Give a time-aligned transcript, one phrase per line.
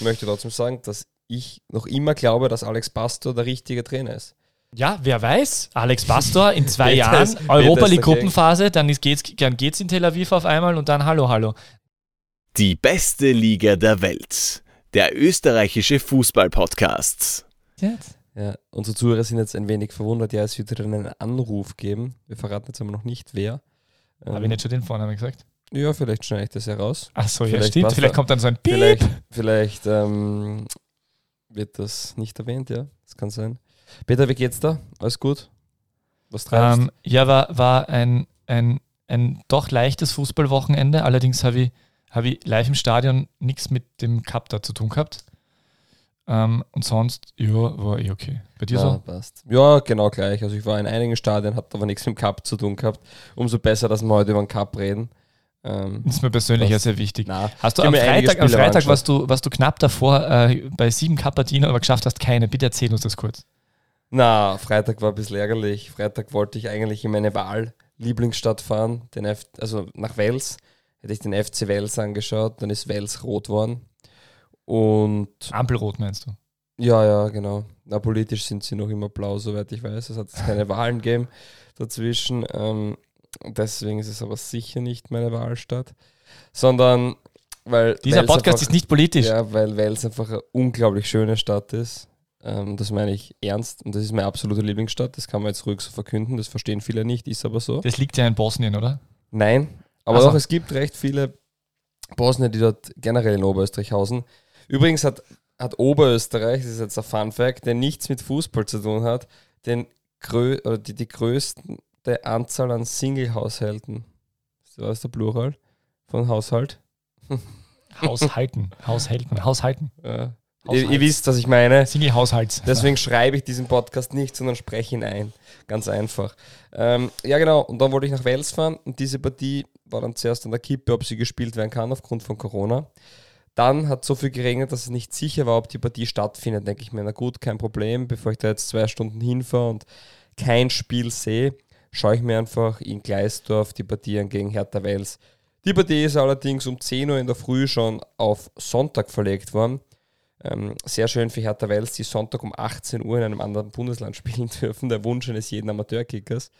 [0.00, 4.34] möchte trotzdem sagen, dass ich noch immer glaube, dass Alex Pastor der richtige Trainer ist.
[4.74, 5.70] Ja, wer weiß.
[5.74, 8.02] Alex Pastor in zwei Jahren, Europa es League?
[8.02, 11.54] Gruppenphase, dann ist- geht's, dann geht's in Tel Aviv auf einmal und dann hallo, hallo.
[12.56, 14.62] Die beste Liga der Welt.
[14.94, 17.46] Der österreichische Fußball-Podcast.
[17.80, 18.18] Jetzt.
[18.34, 20.32] Ja, unsere Zuhörer sind jetzt ein wenig verwundert.
[20.32, 22.14] Ja, es wird einen Anruf geben.
[22.26, 23.60] Wir verraten jetzt aber noch nicht, wer.
[24.24, 25.46] Habe Ähm, ich nicht schon den Vornamen gesagt?
[25.72, 27.10] Ja, vielleicht schneide ich das heraus.
[27.14, 27.92] Ach so, ja, stimmt.
[27.92, 28.74] Vielleicht kommt dann so ein Piep.
[28.74, 30.66] Vielleicht, vielleicht ähm,
[31.48, 32.86] wird das nicht erwähnt, ja.
[33.04, 33.58] Das kann sein.
[34.06, 34.78] Peter, wie geht's da?
[34.98, 35.48] Alles gut?
[36.30, 41.04] Was treibst Ähm, ja, war, war ein, ein, ein doch leichtes Fußballwochenende.
[41.04, 41.72] Allerdings habe ich,
[42.10, 45.24] habe ich live im Stadion nichts mit dem Cup da zu tun gehabt.
[46.26, 48.40] Ähm, und sonst, ja, war eh okay.
[48.58, 48.98] Bei dir ja, so?
[49.04, 49.44] passt.
[49.48, 50.42] Ja, genau gleich.
[50.42, 53.00] Also ich war in einigen Stadien, hat aber nichts mit dem Cup zu tun gehabt.
[53.34, 55.10] Umso besser, dass wir heute über den Cup reden.
[55.62, 57.26] Ähm, Das ist mir persönlich ja sehr wichtig.
[57.28, 60.90] na, Hast du am Freitag, am Freitag warst du, warst du knapp davor äh, bei
[60.90, 62.48] sieben Cup-Partien, aber geschafft hast keine.
[62.48, 63.44] Bitte erzähl uns das kurz.
[64.10, 65.90] na, Freitag war ein bisschen ärgerlich.
[65.90, 70.56] Freitag wollte ich eigentlich in meine Wahl-Lieblingsstadt fahren, den F also nach Wels.
[71.02, 73.82] Hätte ich den FC Wels angeschaut, dann ist Wels rot worden.
[74.64, 76.30] Und Ampelrot meinst du?
[76.78, 77.64] Ja, ja, genau.
[77.84, 80.10] Na, politisch sind sie noch immer blau, soweit ich weiß.
[80.10, 81.28] Es hat keine Wahlen gegeben
[81.76, 82.44] dazwischen.
[82.52, 82.96] Ähm,
[83.46, 85.94] deswegen ist es aber sicher nicht meine Wahlstadt.
[86.52, 87.16] Sondern
[87.64, 87.96] weil.
[88.04, 89.26] Dieser Wels Podcast einfach, ist nicht politisch.
[89.26, 92.08] Ja, weil Wels einfach eine unglaublich schöne Stadt ist.
[92.42, 93.84] Ähm, das meine ich ernst.
[93.84, 95.16] Und das ist meine absolute Lieblingsstadt.
[95.16, 96.36] Das kann man jetzt ruhig so verkünden.
[96.36, 97.80] Das verstehen viele nicht, ist aber so.
[97.80, 99.00] Das liegt ja in Bosnien, oder?
[99.30, 99.68] Nein,
[100.04, 101.38] aber Also- doch, es gibt recht viele
[102.16, 104.24] Bosnier, die dort generell in Oberösterreich hausen.
[104.68, 105.22] Übrigens hat,
[105.58, 109.28] hat Oberösterreich, das ist jetzt ein Fun Fact, der nichts mit Fußball zu tun hat,
[109.66, 109.86] den
[110.20, 111.06] grö die, die
[112.04, 114.04] größte Anzahl an Single-Haushalten.
[114.76, 115.54] Ist der Plural
[116.06, 116.80] von Haushalt?
[118.00, 118.70] Haushalten.
[118.86, 119.44] Haushalten.
[119.44, 119.90] Haushalten.
[120.02, 120.32] Ja.
[120.70, 121.86] Ihr, ihr wisst, was ich meine.
[121.86, 122.62] Single-Haushalts.
[122.66, 125.32] Deswegen schreibe ich diesen Podcast nicht, sondern spreche ihn ein.
[125.66, 126.34] Ganz einfach.
[126.72, 127.60] Ähm, ja, genau.
[127.60, 130.60] Und dann wollte ich nach Wels fahren und diese Partie war dann zuerst an der
[130.60, 132.86] Kippe, ob sie gespielt werden kann aufgrund von Corona.
[133.54, 136.66] Dann hat so viel geregnet, dass es nicht sicher war, ob die Partie stattfindet.
[136.66, 138.06] Denke ich mir, na gut, kein Problem.
[138.06, 139.84] Bevor ich da jetzt zwei Stunden hinfahre und
[140.36, 141.54] kein Spiel sehe,
[141.90, 145.18] schaue ich mir einfach in Gleisdorf die Partie an gegen Hertha Wels.
[145.64, 149.80] Die Partie ist allerdings um 10 Uhr in der Früh schon auf Sonntag verlegt worden.
[150.42, 154.16] Ähm, sehr schön für Hertha Wels, die Sonntag um 18 Uhr in einem anderen Bundesland
[154.16, 154.88] spielen dürfen.
[154.88, 156.50] Der Wunsch eines jeden Amateurkickers.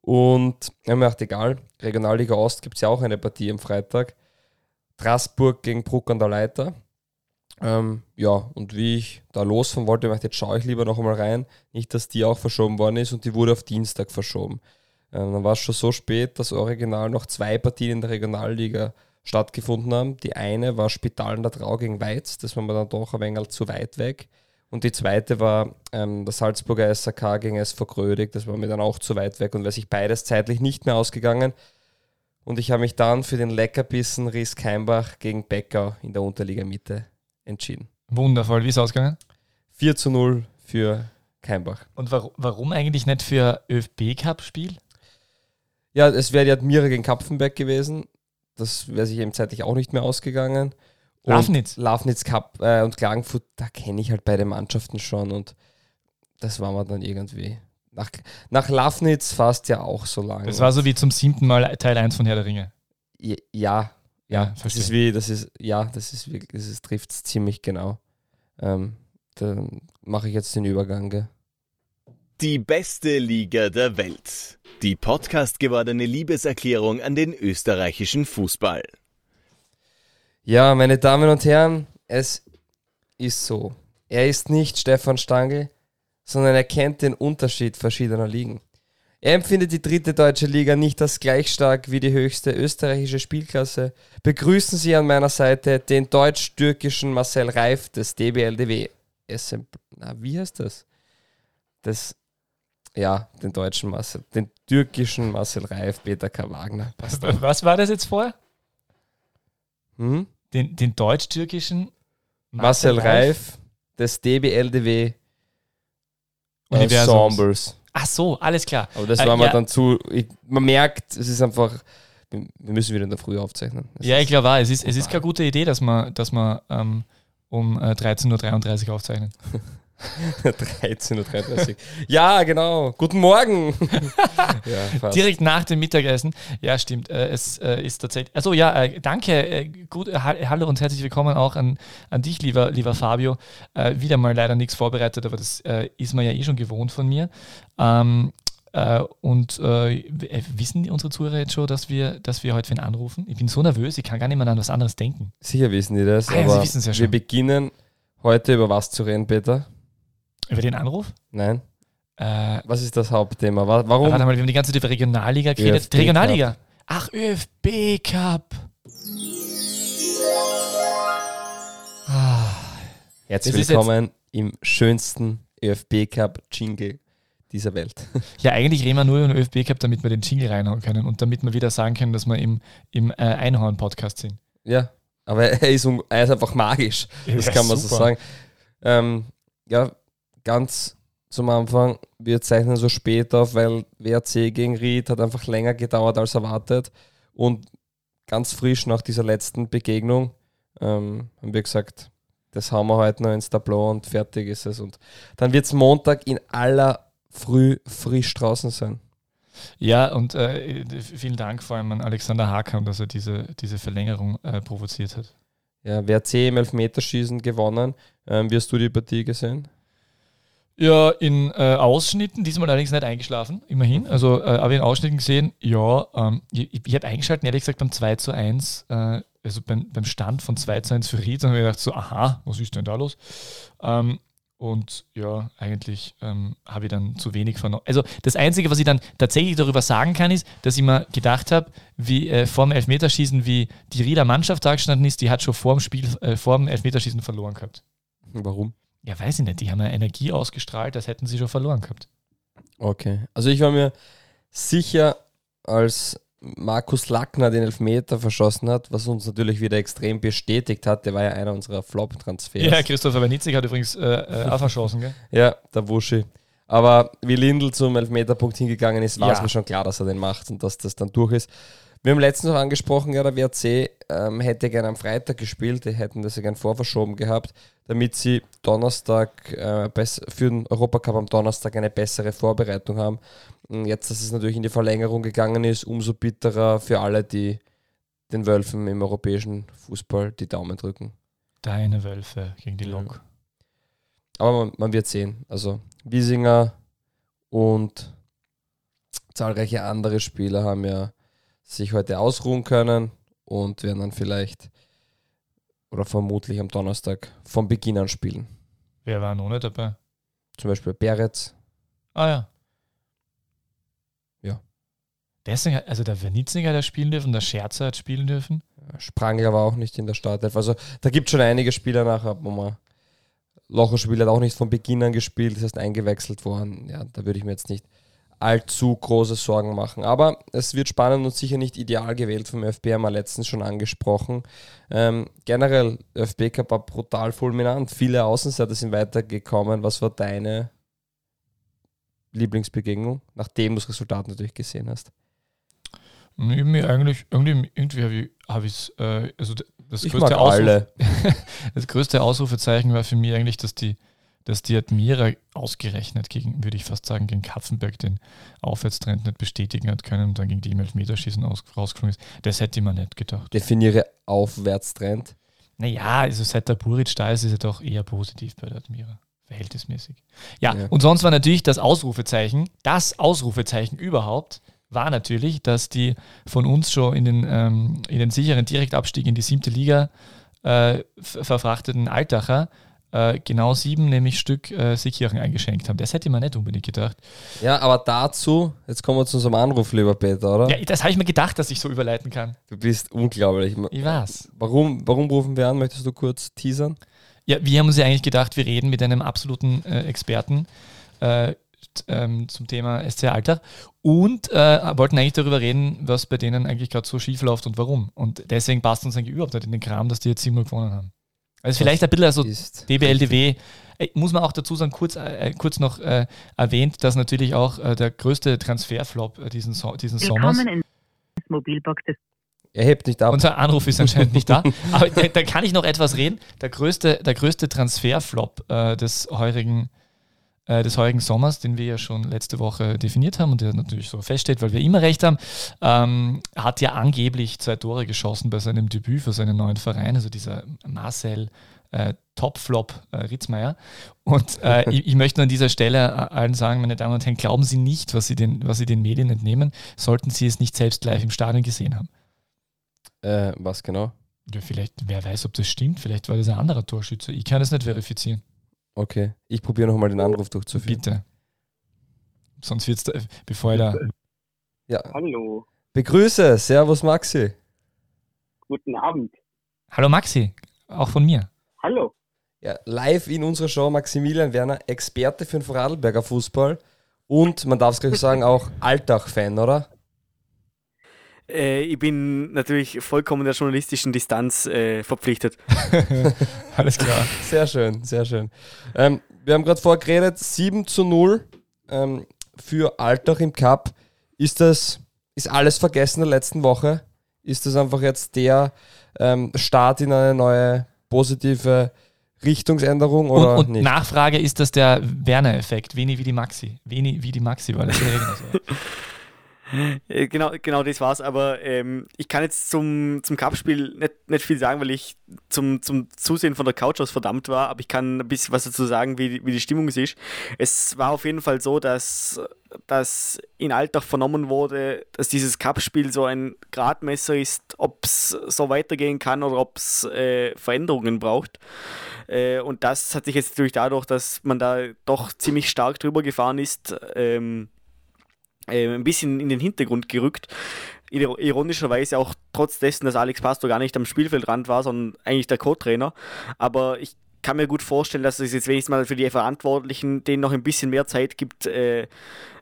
[0.00, 4.16] Und ja, mir gedacht, egal, Regionalliga Ost gibt es ja auch eine Partie am Freitag.
[4.98, 6.74] Straßburg gegen Bruck an der Leiter.
[7.60, 10.98] Ähm, ja, und wie ich da losfahren wollte, ich dachte, jetzt schaue ich lieber noch
[10.98, 11.46] einmal rein.
[11.72, 14.60] Nicht, dass die auch verschoben worden ist und die wurde auf Dienstag verschoben.
[15.12, 18.94] Ähm, dann war es schon so spät, dass original noch zwei Partien in der Regionalliga
[19.24, 20.16] stattgefunden haben.
[20.18, 23.20] Die eine war Spital an der Trau gegen Weiz, das war mir dann doch ein
[23.20, 24.28] wenig zu weit weg.
[24.70, 28.80] Und die zweite war ähm, der Salzburger SAK gegen SV Grödig, das war mir dann
[28.80, 31.52] auch zu weit weg und wäre sich beides zeitlich nicht mehr ausgegangen.
[32.44, 36.64] Und ich habe mich dann für den Leckerbissen Ries Keimbach gegen Beckau in der Unterliga
[36.64, 37.06] Mitte
[37.50, 37.88] entschieden.
[38.08, 38.64] Wundervoll.
[38.64, 39.16] Wie ist es ausgegangen?
[39.72, 41.10] 4 zu 0 für
[41.42, 41.84] Keimbach.
[41.94, 44.76] Und warum, warum eigentlich nicht für ÖFB-Cup-Spiel?
[45.92, 48.04] Ja, es wäre die Admira gegen Kapfenberg gewesen.
[48.56, 50.74] Das wäre sich eben zeitlich auch nicht mehr ausgegangen.
[51.22, 51.76] Und Lafnitz.
[51.76, 55.54] Lafnitz Cup äh, und Klagenfurt, da kenne ich halt beide Mannschaften schon und
[56.40, 57.58] das war mir dann irgendwie.
[57.92, 58.10] Nach,
[58.48, 60.46] nach Lafnitz fast ja auch so lange.
[60.46, 62.72] Das war so wie zum siebten Mal Teil 1 von Herr der Ringe.
[63.52, 63.90] Ja,
[64.30, 64.82] ja, Ja, das verstehe.
[64.82, 67.98] ist wie, das ist, ja, das ist wirklich, das ist, trifft es ziemlich genau.
[68.60, 68.96] Ähm,
[69.34, 71.10] dann mache ich jetzt den Übergang.
[71.10, 71.28] Gell?
[72.40, 74.58] Die beste Liga der Welt.
[74.82, 78.82] Die Podcast gewordene Liebeserklärung an den österreichischen Fußball.
[80.42, 82.42] Ja, meine Damen und Herren, es
[83.18, 83.74] ist so.
[84.08, 85.70] Er ist nicht Stefan Stangl,
[86.24, 88.60] sondern er kennt den Unterschied verschiedener Ligen.
[89.22, 93.92] Er empfindet die dritte deutsche Liga nicht als gleich stark wie die höchste österreichische Spielklasse.
[94.22, 98.88] Begrüßen Sie an meiner Seite den deutsch-türkischen Marcel Reif des DBLDW.
[99.30, 99.60] SM,
[99.96, 100.86] na, wie heißt das?
[101.82, 102.16] Das,
[102.96, 106.48] ja, den deutschen Marcel, den türkischen Marcel Reif, Peter K.
[106.50, 106.94] Wagner.
[106.96, 107.22] Passt.
[107.22, 108.34] Was war das jetzt vorher?
[109.98, 110.26] Hm?
[110.54, 111.92] Den, den deutsch-türkischen
[112.52, 113.58] Marcel Reif
[113.98, 115.12] des DBLDW
[116.70, 117.36] Universums.
[117.38, 117.79] Ensembles.
[117.92, 118.88] Ach so, alles klar.
[118.94, 119.52] Aber das Äh, war mir ja.
[119.52, 119.98] dann zu.
[120.10, 121.72] Ich, man merkt, es ist einfach.
[122.30, 123.88] Wir müssen wieder in der Früh aufzeichnen.
[123.98, 124.56] Es Ja, ich glaube auch.
[124.56, 127.02] Es ist, es ist keine gute Idee, dass wir, dass wir ähm,
[127.48, 129.30] um äh, 13.33 Uhr aufzeichnen.
[130.44, 131.76] 13.33 Uhr.
[132.08, 132.92] Ja, genau.
[132.92, 133.74] Guten Morgen.
[135.02, 135.10] ja.
[135.10, 136.34] Direkt nach dem Mittagessen.
[136.60, 137.10] Ja, stimmt.
[137.10, 138.34] Äh, es äh, ist tatsächlich.
[138.34, 139.70] Also ja, äh, danke.
[139.90, 143.36] Gut, hallo und herzlich willkommen auch an, an dich, lieber, lieber Fabio.
[143.94, 145.62] Wieder mal leider nichts vorbereitet, aber das
[145.96, 147.28] ist man ja eh schon gewohnt von mir.
[147.78, 148.32] Ähm,
[149.20, 153.26] und wissen unsere Zuhörer jetzt schon, dass wir, dass wir heute wen anrufen?
[153.28, 155.32] Ich bin so nervös, ich kann gar nicht mehr an was anderes denken.
[155.40, 157.70] Sicher wissen die das, ah, ja, aber ja wir beginnen
[158.22, 159.66] heute über was zu reden, Peter?
[160.50, 161.12] Über den Anruf?
[161.30, 161.60] Nein.
[162.16, 163.66] Äh, Was ist das Hauptthema?
[163.66, 163.88] Warum?
[163.88, 165.82] Warte mal, wir haben die ganze Zeit über Regionalliga geredet.
[165.82, 166.56] ÖFB Regionalliga.
[166.86, 168.54] Ach, ÖFB Cup.
[172.08, 172.46] Ah.
[173.28, 176.98] Herzlich willkommen im schönsten ÖFB Cup Jingle
[177.52, 177.94] dieser Welt.
[178.40, 181.06] Ja, eigentlich reden wir nur über den ÖFB Cup, damit wir den Jingle reinhauen können
[181.06, 182.60] und damit wir wieder sagen können, dass wir im,
[182.90, 184.34] im äh, Einhorn-Podcast sind.
[184.64, 184.90] Ja,
[185.26, 187.06] aber er ist, er ist einfach magisch.
[187.24, 187.88] Das ja, kann man super.
[187.88, 188.16] so sagen.
[188.82, 189.24] Ähm,
[189.68, 189.92] ja,
[190.44, 190.96] ganz
[191.28, 196.18] zum Anfang, wir zeichnen so spät auf, weil WRC gegen Ried hat einfach länger gedauert
[196.18, 196.90] als erwartet.
[197.32, 197.66] Und
[198.26, 200.32] ganz frisch nach dieser letzten Begegnung
[200.80, 202.10] ähm, haben wir gesagt,
[202.50, 204.80] das haben wir heute noch ins Tableau und fertig ist es.
[204.80, 204.98] Und
[205.36, 208.98] dann wird es Montag in aller Früh frisch draußen sein.
[209.78, 214.38] Ja, und äh, vielen Dank vor allem an Alexander Hakam, dass er diese, diese Verlängerung
[214.42, 215.34] äh, provoziert hat.
[215.82, 217.94] Ja, WRC im Elfmeterschießen gewonnen.
[218.26, 219.68] Ähm, wie hast du die Partie gesehen?
[220.80, 224.06] Ja, in äh, Ausschnitten, diesmal allerdings nicht eingeschlafen, immerhin.
[224.06, 227.92] Also, äh, aber in Ausschnitten gesehen, ja, ähm, ich, ich habe eingeschaltet, ehrlich gesagt, beim
[227.92, 231.50] 2 zu 1, äh, also beim, beim Stand von 2 zu 1 für Ried, dann
[231.50, 233.18] habe ich gedacht, so, aha, was ist denn da los?
[233.82, 234.20] Ähm,
[234.56, 237.82] und ja, eigentlich ähm, habe ich dann zu wenig vernommen.
[237.86, 241.52] Also das Einzige, was ich dann tatsächlich darüber sagen kann, ist, dass ich mir gedacht
[241.52, 245.42] habe, wie äh, vor dem Elfmeterschießen, wie die Rieder Mannschaft da gestanden ist, die hat
[245.42, 247.84] schon vor dem Spiel, äh, vor dem Elfmeterschießen verloren gehabt.
[248.32, 248.72] Warum?
[249.02, 249.60] Ja, weiß ich nicht.
[249.60, 252.08] Die haben ja Energie ausgestrahlt, das hätten sie schon verloren gehabt.
[252.78, 253.20] Okay.
[253.34, 253.92] Also ich war mir
[254.50, 255.16] sicher,
[255.64, 261.04] als Markus Lackner den Elfmeter verschossen hat, was uns natürlich wieder extrem bestätigt hat.
[261.04, 262.64] Der war ja einer unserer Flop-Transfers.
[262.64, 265.14] Ja, Christopher Benitzig hat übrigens äh, äh, auch verschossen, gell?
[265.30, 266.24] ja, der Wuschi.
[266.66, 269.34] Aber wie Lindl zum Elfmeterpunkt hingegangen ist, war ja.
[269.34, 271.50] es mir schon klar, dass er den macht und dass das dann durch ist.
[272.02, 275.92] Wir haben letztens noch angesprochen, ja, der WRC ähm, hätte gerne am Freitag gespielt, die
[275.92, 277.52] hätten das ja gern vorverschoben gehabt,
[277.88, 283.18] damit sie Donnerstag äh, für den Europacup am Donnerstag eine bessere Vorbereitung haben.
[283.68, 287.58] Und jetzt, dass es natürlich in die Verlängerung gegangen ist, umso bitterer für alle, die
[288.32, 291.12] den Wölfen im europäischen Fußball die Daumen drücken.
[291.60, 293.20] Deine Wölfe gegen die Lok.
[294.38, 295.44] Aber man, man wird sehen.
[295.48, 296.72] Also Wiesinger
[297.50, 298.14] und
[299.34, 301.12] zahlreiche andere Spieler haben ja
[301.70, 303.12] sich heute ausruhen können
[303.44, 304.70] und werden dann vielleicht
[305.90, 308.46] oder vermutlich am Donnerstag von Beginn an spielen.
[309.04, 309.94] Wer war noch nicht dabei?
[310.56, 311.54] Zum Beispiel Beretz.
[312.14, 312.48] Ah ja.
[314.42, 314.60] Ja.
[315.46, 318.62] Deswegen, also der Vernitzinger hat spielen dürfen, der Scherzer hat spielen dürfen.
[318.98, 320.56] Sprangler war auch nicht in der Startelf.
[320.56, 322.76] Also da gibt es schon einige Spieler nachher, wo man
[323.68, 326.88] Locherspiel hat auch nicht von Beginn an gespielt, das heißt eingewechselt worden.
[326.88, 327.86] Ja, da würde ich mir jetzt nicht
[328.40, 330.02] allzu große Sorgen machen.
[330.04, 333.62] Aber es wird spannend und sicher nicht ideal gewählt vom ÖFB, haben wir letztens schon
[333.62, 334.42] angesprochen.
[334.90, 337.90] Ähm, generell, ÖFB Cup war brutal fulminant.
[337.90, 339.82] Viele Außenseiter sind weitergekommen.
[339.82, 340.70] Was war deine
[342.32, 345.12] Lieblingsbegegnung, nachdem du das Resultat natürlich gesehen hast?
[346.38, 349.54] Irgendwie, eigentlich, irgendwie, irgendwie habe ich es, hab äh, also
[349.90, 350.86] das ich größte, Ausruf,
[351.74, 353.98] das größte Ausrufezeichen war für mich eigentlich, dass die
[354.44, 358.18] dass die Admira ausgerechnet gegen, würde ich fast sagen, gegen Kapfenberg den
[358.62, 362.20] Aufwärtstrend nicht bestätigen hat können und dann gegen die im Elfmeterschießen rausgeflogen ist.
[362.42, 363.52] Das hätte man nicht gedacht.
[363.52, 365.36] Definiere Aufwärtstrend.
[365.76, 369.18] Naja, also seit der Buric da ist, ist er doch eher positiv bei der Admira.
[369.46, 370.16] Verhältnismäßig.
[370.60, 376.14] Ja, ja, und sonst war natürlich das Ausrufezeichen, das Ausrufezeichen überhaupt, war natürlich, dass die
[376.46, 380.10] von uns schon in den, ähm, in den sicheren Direktabstieg in die siebte Liga
[380.62, 382.68] äh, verfrachteten Altacher
[383.12, 385.96] äh, genau sieben, nämlich Stück äh, Seekirchen eingeschenkt haben.
[385.96, 387.16] Das hätte man nicht unbedingt gedacht.
[387.62, 390.70] Ja, aber dazu, jetzt kommen wir zu unserem Anruf, lieber Peter, oder?
[390.70, 392.56] Ja, das habe ich mir gedacht, dass ich so überleiten kann.
[392.68, 393.76] Du bist unglaublich.
[393.90, 394.50] Ich weiß.
[394.58, 395.78] Warum, warum rufen wir an?
[395.78, 396.96] Möchtest du kurz teasern?
[397.46, 400.66] Ja, wir haben uns ja eigentlich gedacht, wir reden mit einem absoluten äh, Experten
[401.20, 401.54] äh,
[402.06, 403.60] ähm, zum Thema SC Alltag
[404.02, 407.78] und äh, wollten eigentlich darüber reden, was bei denen eigentlich gerade so schief läuft und
[407.78, 408.10] warum.
[408.14, 410.92] Und deswegen passt uns eigentlich überhaupt nicht in den Kram, dass die jetzt 7 gewonnen
[410.92, 411.12] haben.
[411.62, 412.42] Also vielleicht ein bisschen also
[412.88, 413.54] DBLDW.
[413.98, 416.26] Äh, muss man auch dazu sagen, kurz, äh, kurz noch äh,
[416.56, 420.58] erwähnt, dass natürlich auch äh, der größte Transferflop äh, diesen, so diesen Sommers.
[421.48, 422.16] Mobilbox des
[422.72, 423.32] Er hebt nicht ab.
[423.32, 424.62] Unser Anruf ist anscheinend nicht da.
[424.92, 426.38] Aber da, da, kann ich noch etwas reden.
[426.60, 429.90] Der größte, der größte Transferflop äh, des heurigen
[430.70, 434.08] äh, des heurigen Sommers, den wir ja schon letzte Woche definiert haben und der natürlich
[434.08, 435.36] so feststeht, weil wir immer recht haben,
[435.80, 440.28] ähm, hat ja angeblich zwei Tore geschossen bei seinem Debüt für seinen neuen Verein, also
[440.28, 441.50] dieser Marcel
[441.90, 443.76] äh, Topflop äh, Ritzmeier.
[444.22, 447.64] Und äh, ich, ich, möchte an dieser Stelle allen sagen, meine Damen und Herren, glauben
[447.64, 451.04] Sie nicht, was Sie den, was Sie den Medien entnehmen, sollten Sie es nicht selbst
[451.04, 452.08] live im Stadion gesehen haben.
[453.22, 454.12] Äh, was genau?
[454.54, 457.32] Ja, vielleicht, wer weiß, ob das stimmt, vielleicht war das ein anderer Torschütze.
[457.32, 458.42] Ich kann das nicht verifizieren.
[459.00, 461.00] Okay, ich probiere nochmal den Anruf durchzuführen.
[461.00, 461.24] Bitte.
[462.62, 463.94] Sonst wird es, bevor ich da.
[464.88, 465.00] Ja.
[465.14, 465.64] Hallo.
[465.94, 467.54] Begrüße, Servus Maxi.
[468.68, 469.34] Guten Abend.
[469.90, 470.54] Hallo Maxi,
[470.86, 471.48] auch von mir.
[471.82, 472.14] Hallo.
[472.60, 476.78] Ja, live in unserer Show Maximilian Werner, Experte für den Vorarlberger Fußball
[477.26, 479.88] und man darf es gleich sagen, auch Alltag-Fan, oder?
[481.52, 485.56] Äh, ich bin natürlich vollkommen der journalistischen Distanz äh, verpflichtet.
[486.76, 487.26] Alles klar.
[487.42, 488.50] Sehr schön, sehr schön.
[488.94, 491.44] Ähm, wir haben gerade vorgeredet, 7 zu 0
[491.90, 492.26] ähm,
[492.56, 493.90] für Alltag im Cup.
[494.36, 495.00] Ist das,
[495.34, 497.02] ist alles vergessen in der letzten Woche?
[497.42, 498.72] Ist das einfach jetzt der
[499.18, 501.92] ähm, Start in eine neue positive
[502.44, 503.82] Richtungsänderung oder und, und nicht?
[503.82, 505.96] Nachfrage, ist das der Werner-Effekt?
[505.96, 506.78] Wenig wie die Maxi.
[506.84, 508.06] Wenig wie die Maxi, weil das ist
[510.08, 511.20] genau, genau das war's.
[511.20, 515.16] Aber ähm, ich kann jetzt zum, zum Cup-Spiel nicht, nicht viel sagen, weil ich
[515.48, 517.68] zum, zum Zusehen von der Couch aus verdammt war.
[517.68, 520.16] Aber ich kann ein bisschen was dazu sagen, wie, wie die Stimmung ist.
[520.58, 522.40] Es war auf jeden Fall so, dass,
[522.86, 528.68] dass in Alltag vernommen wurde, dass dieses Cup-Spiel so ein Gradmesser ist, ob es so
[528.68, 531.58] weitergehen kann oder ob es äh, Veränderungen braucht.
[532.26, 536.22] Äh, und das hat sich jetzt natürlich dadurch, dass man da doch ziemlich stark drüber
[536.22, 537.68] gefahren ist, ähm,
[538.66, 540.48] äh, ein bisschen in den Hintergrund gerückt.
[541.10, 545.58] Ironischerweise auch trotz dessen, dass Alex Pastor gar nicht am Spielfeldrand war, sondern eigentlich der
[545.58, 546.14] Co-Trainer.
[546.56, 550.40] Aber ich kann mir gut vorstellen, dass es jetzt wenigstens mal für die Verantwortlichen denen
[550.40, 552.02] noch ein bisschen mehr Zeit gibt, äh,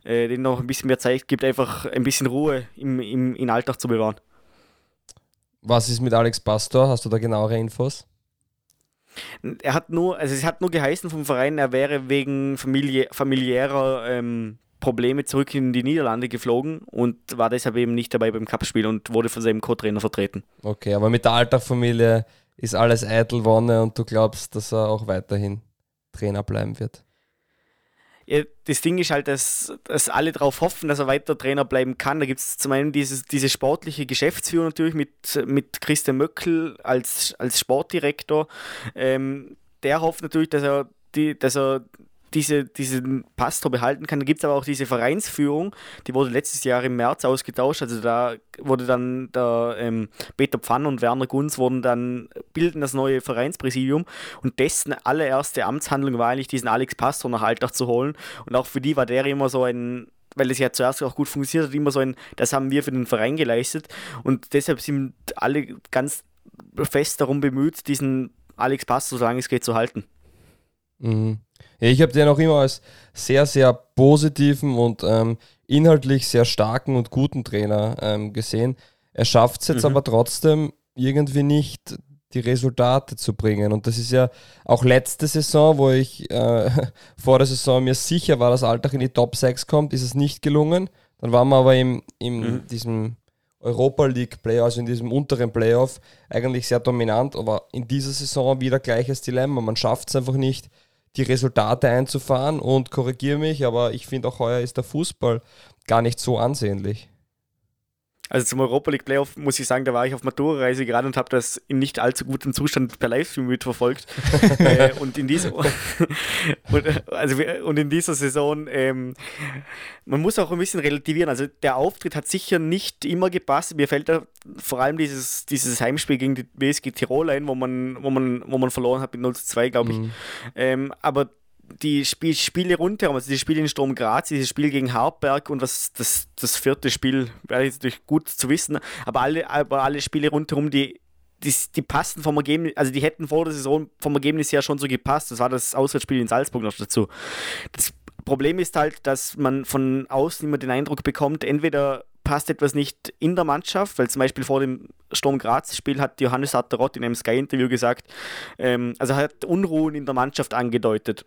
[0.05, 3.51] äh, denen noch ein bisschen mehr Zeit gibt, einfach ein bisschen Ruhe im, im, im
[3.51, 4.17] Alltag zu bewahren.
[5.63, 6.89] Was ist mit Alex Pastor?
[6.89, 8.07] Hast du da genauere Infos?
[9.63, 14.09] Er hat nur, also es hat nur geheißen vom Verein, er wäre wegen familiä familiärer
[14.09, 18.87] ähm, Probleme zurück in die Niederlande geflogen und war deshalb eben nicht dabei beim Cup-Spiel
[18.87, 20.45] und wurde von seinem Co-Trainer vertreten.
[20.63, 22.25] Okay, aber mit der Alltagfamilie
[22.57, 25.63] ist alles eitel Wonne und du glaubst, dass er auch weiterhin
[26.13, 27.05] Trainer bleiben wird?
[28.27, 31.97] Ja, das Ding ist halt, dass, dass alle darauf hoffen, dass er weiter Trainer bleiben
[31.97, 32.21] kann.
[32.21, 37.35] Da gibt es zum einen dieses, diese sportliche Geschäftsführung natürlich mit, mit Christian Möckel als,
[37.39, 38.47] als Sportdirektor.
[38.95, 41.87] Ähm, der hofft natürlich, dass er, die, dass er
[42.35, 44.21] diese, diesen Pastor behalten kann.
[44.21, 45.75] Da gibt es aber auch diese Vereinsführung,
[46.07, 47.83] die wurde letztes Jahr im März ausgetauscht.
[47.83, 52.95] Also da wurde dann der ähm, Peter Pfann und Werner Gunz wurden dann bilden das
[52.95, 54.05] neue Vereinspräsidium
[54.43, 58.17] und dessen allererste Amtshandlung war eigentlich diesen Alex Pastor nach Alltag zu holen.
[58.47, 61.27] Und auch für die war der immer so ein weil es ja zuerst auch gut
[61.27, 63.89] funktioniert hat, immer so ein, das haben wir für den Verein geleistet
[64.23, 66.23] und deshalb sind alle ganz
[66.85, 70.05] fest darum bemüht, diesen Alex Pastor, solange es geht, zu halten.
[70.99, 71.39] Mhm.
[71.81, 76.97] Ja, ich habe den auch immer als sehr, sehr positiven und ähm, inhaltlich sehr starken
[76.97, 78.77] und guten Trainer ähm, gesehen.
[79.13, 79.91] Er schafft es jetzt mhm.
[79.91, 81.99] aber trotzdem irgendwie nicht,
[82.35, 83.73] die Resultate zu bringen.
[83.73, 84.31] Und das ist ja
[84.65, 86.71] auch letzte Saison, wo ich äh,
[87.17, 90.15] vor der Saison mir sicher war, dass Alltag in die Top 6 kommt, ist es
[90.15, 90.91] nicht gelungen.
[91.21, 92.67] Dann waren wir aber in mhm.
[92.71, 93.17] diesem
[93.61, 98.61] Europa League Playoff, also in diesem unteren Playoff, eigentlich sehr dominant, aber in dieser Saison
[98.61, 99.61] wieder gleiches Dilemma.
[99.61, 100.69] Man schafft es einfach nicht,
[101.17, 105.43] die Resultate einzufahren und korrigiere mich, aber ich finde auch heuer ist der Fußball
[105.87, 107.09] gar nicht so ansehnlich.
[108.29, 111.17] Also zum Europa League Playoff muss ich sagen, da war ich auf Matura-Reise gerade und
[111.17, 114.07] habe das in nicht allzu gutem Zustand per Livestream mitverfolgt.
[114.59, 115.55] äh, und, in dieser,
[116.71, 119.15] und, also, und in dieser Saison, ähm,
[120.05, 121.29] man muss auch ein bisschen relativieren.
[121.29, 123.77] Also der Auftritt hat sicher nicht immer gepasst.
[123.77, 124.23] Mir fällt da
[124.57, 128.59] vor allem dieses, dieses Heimspiel gegen die WSG Tirol ein, wo man, wo man, wo
[128.59, 129.99] man verloren hat mit 0 zu 2, glaube ich.
[129.99, 130.13] Mhm.
[130.55, 131.31] Ähm, aber
[131.83, 135.63] die Spiel Spiele rundherum, also die Spiele in Sturm Graz, dieses Spiel gegen Hartberg und
[135.63, 140.01] was das, das vierte Spiel, wäre jetzt natürlich gut zu wissen, aber alle, aber alle
[140.01, 141.01] Spiele rundherum, die,
[141.43, 144.79] die, die passen vom Ergebnis, also die hätten vor der Saison vom Ergebnis her schon
[144.79, 145.31] so gepasst.
[145.31, 147.09] Das war das Auswärtsspiel in Salzburg noch dazu.
[147.73, 147.93] Das
[148.25, 153.15] Problem ist halt, dass man von außen immer den Eindruck bekommt, entweder passt etwas nicht
[153.21, 157.15] in der Mannschaft, weil zum Beispiel vor dem Sturm Graz-Spiel hat Johannes Atterott in einem
[157.15, 158.07] Sky-Interview gesagt,
[158.59, 161.25] ähm, also hat Unruhen in der Mannschaft angedeutet.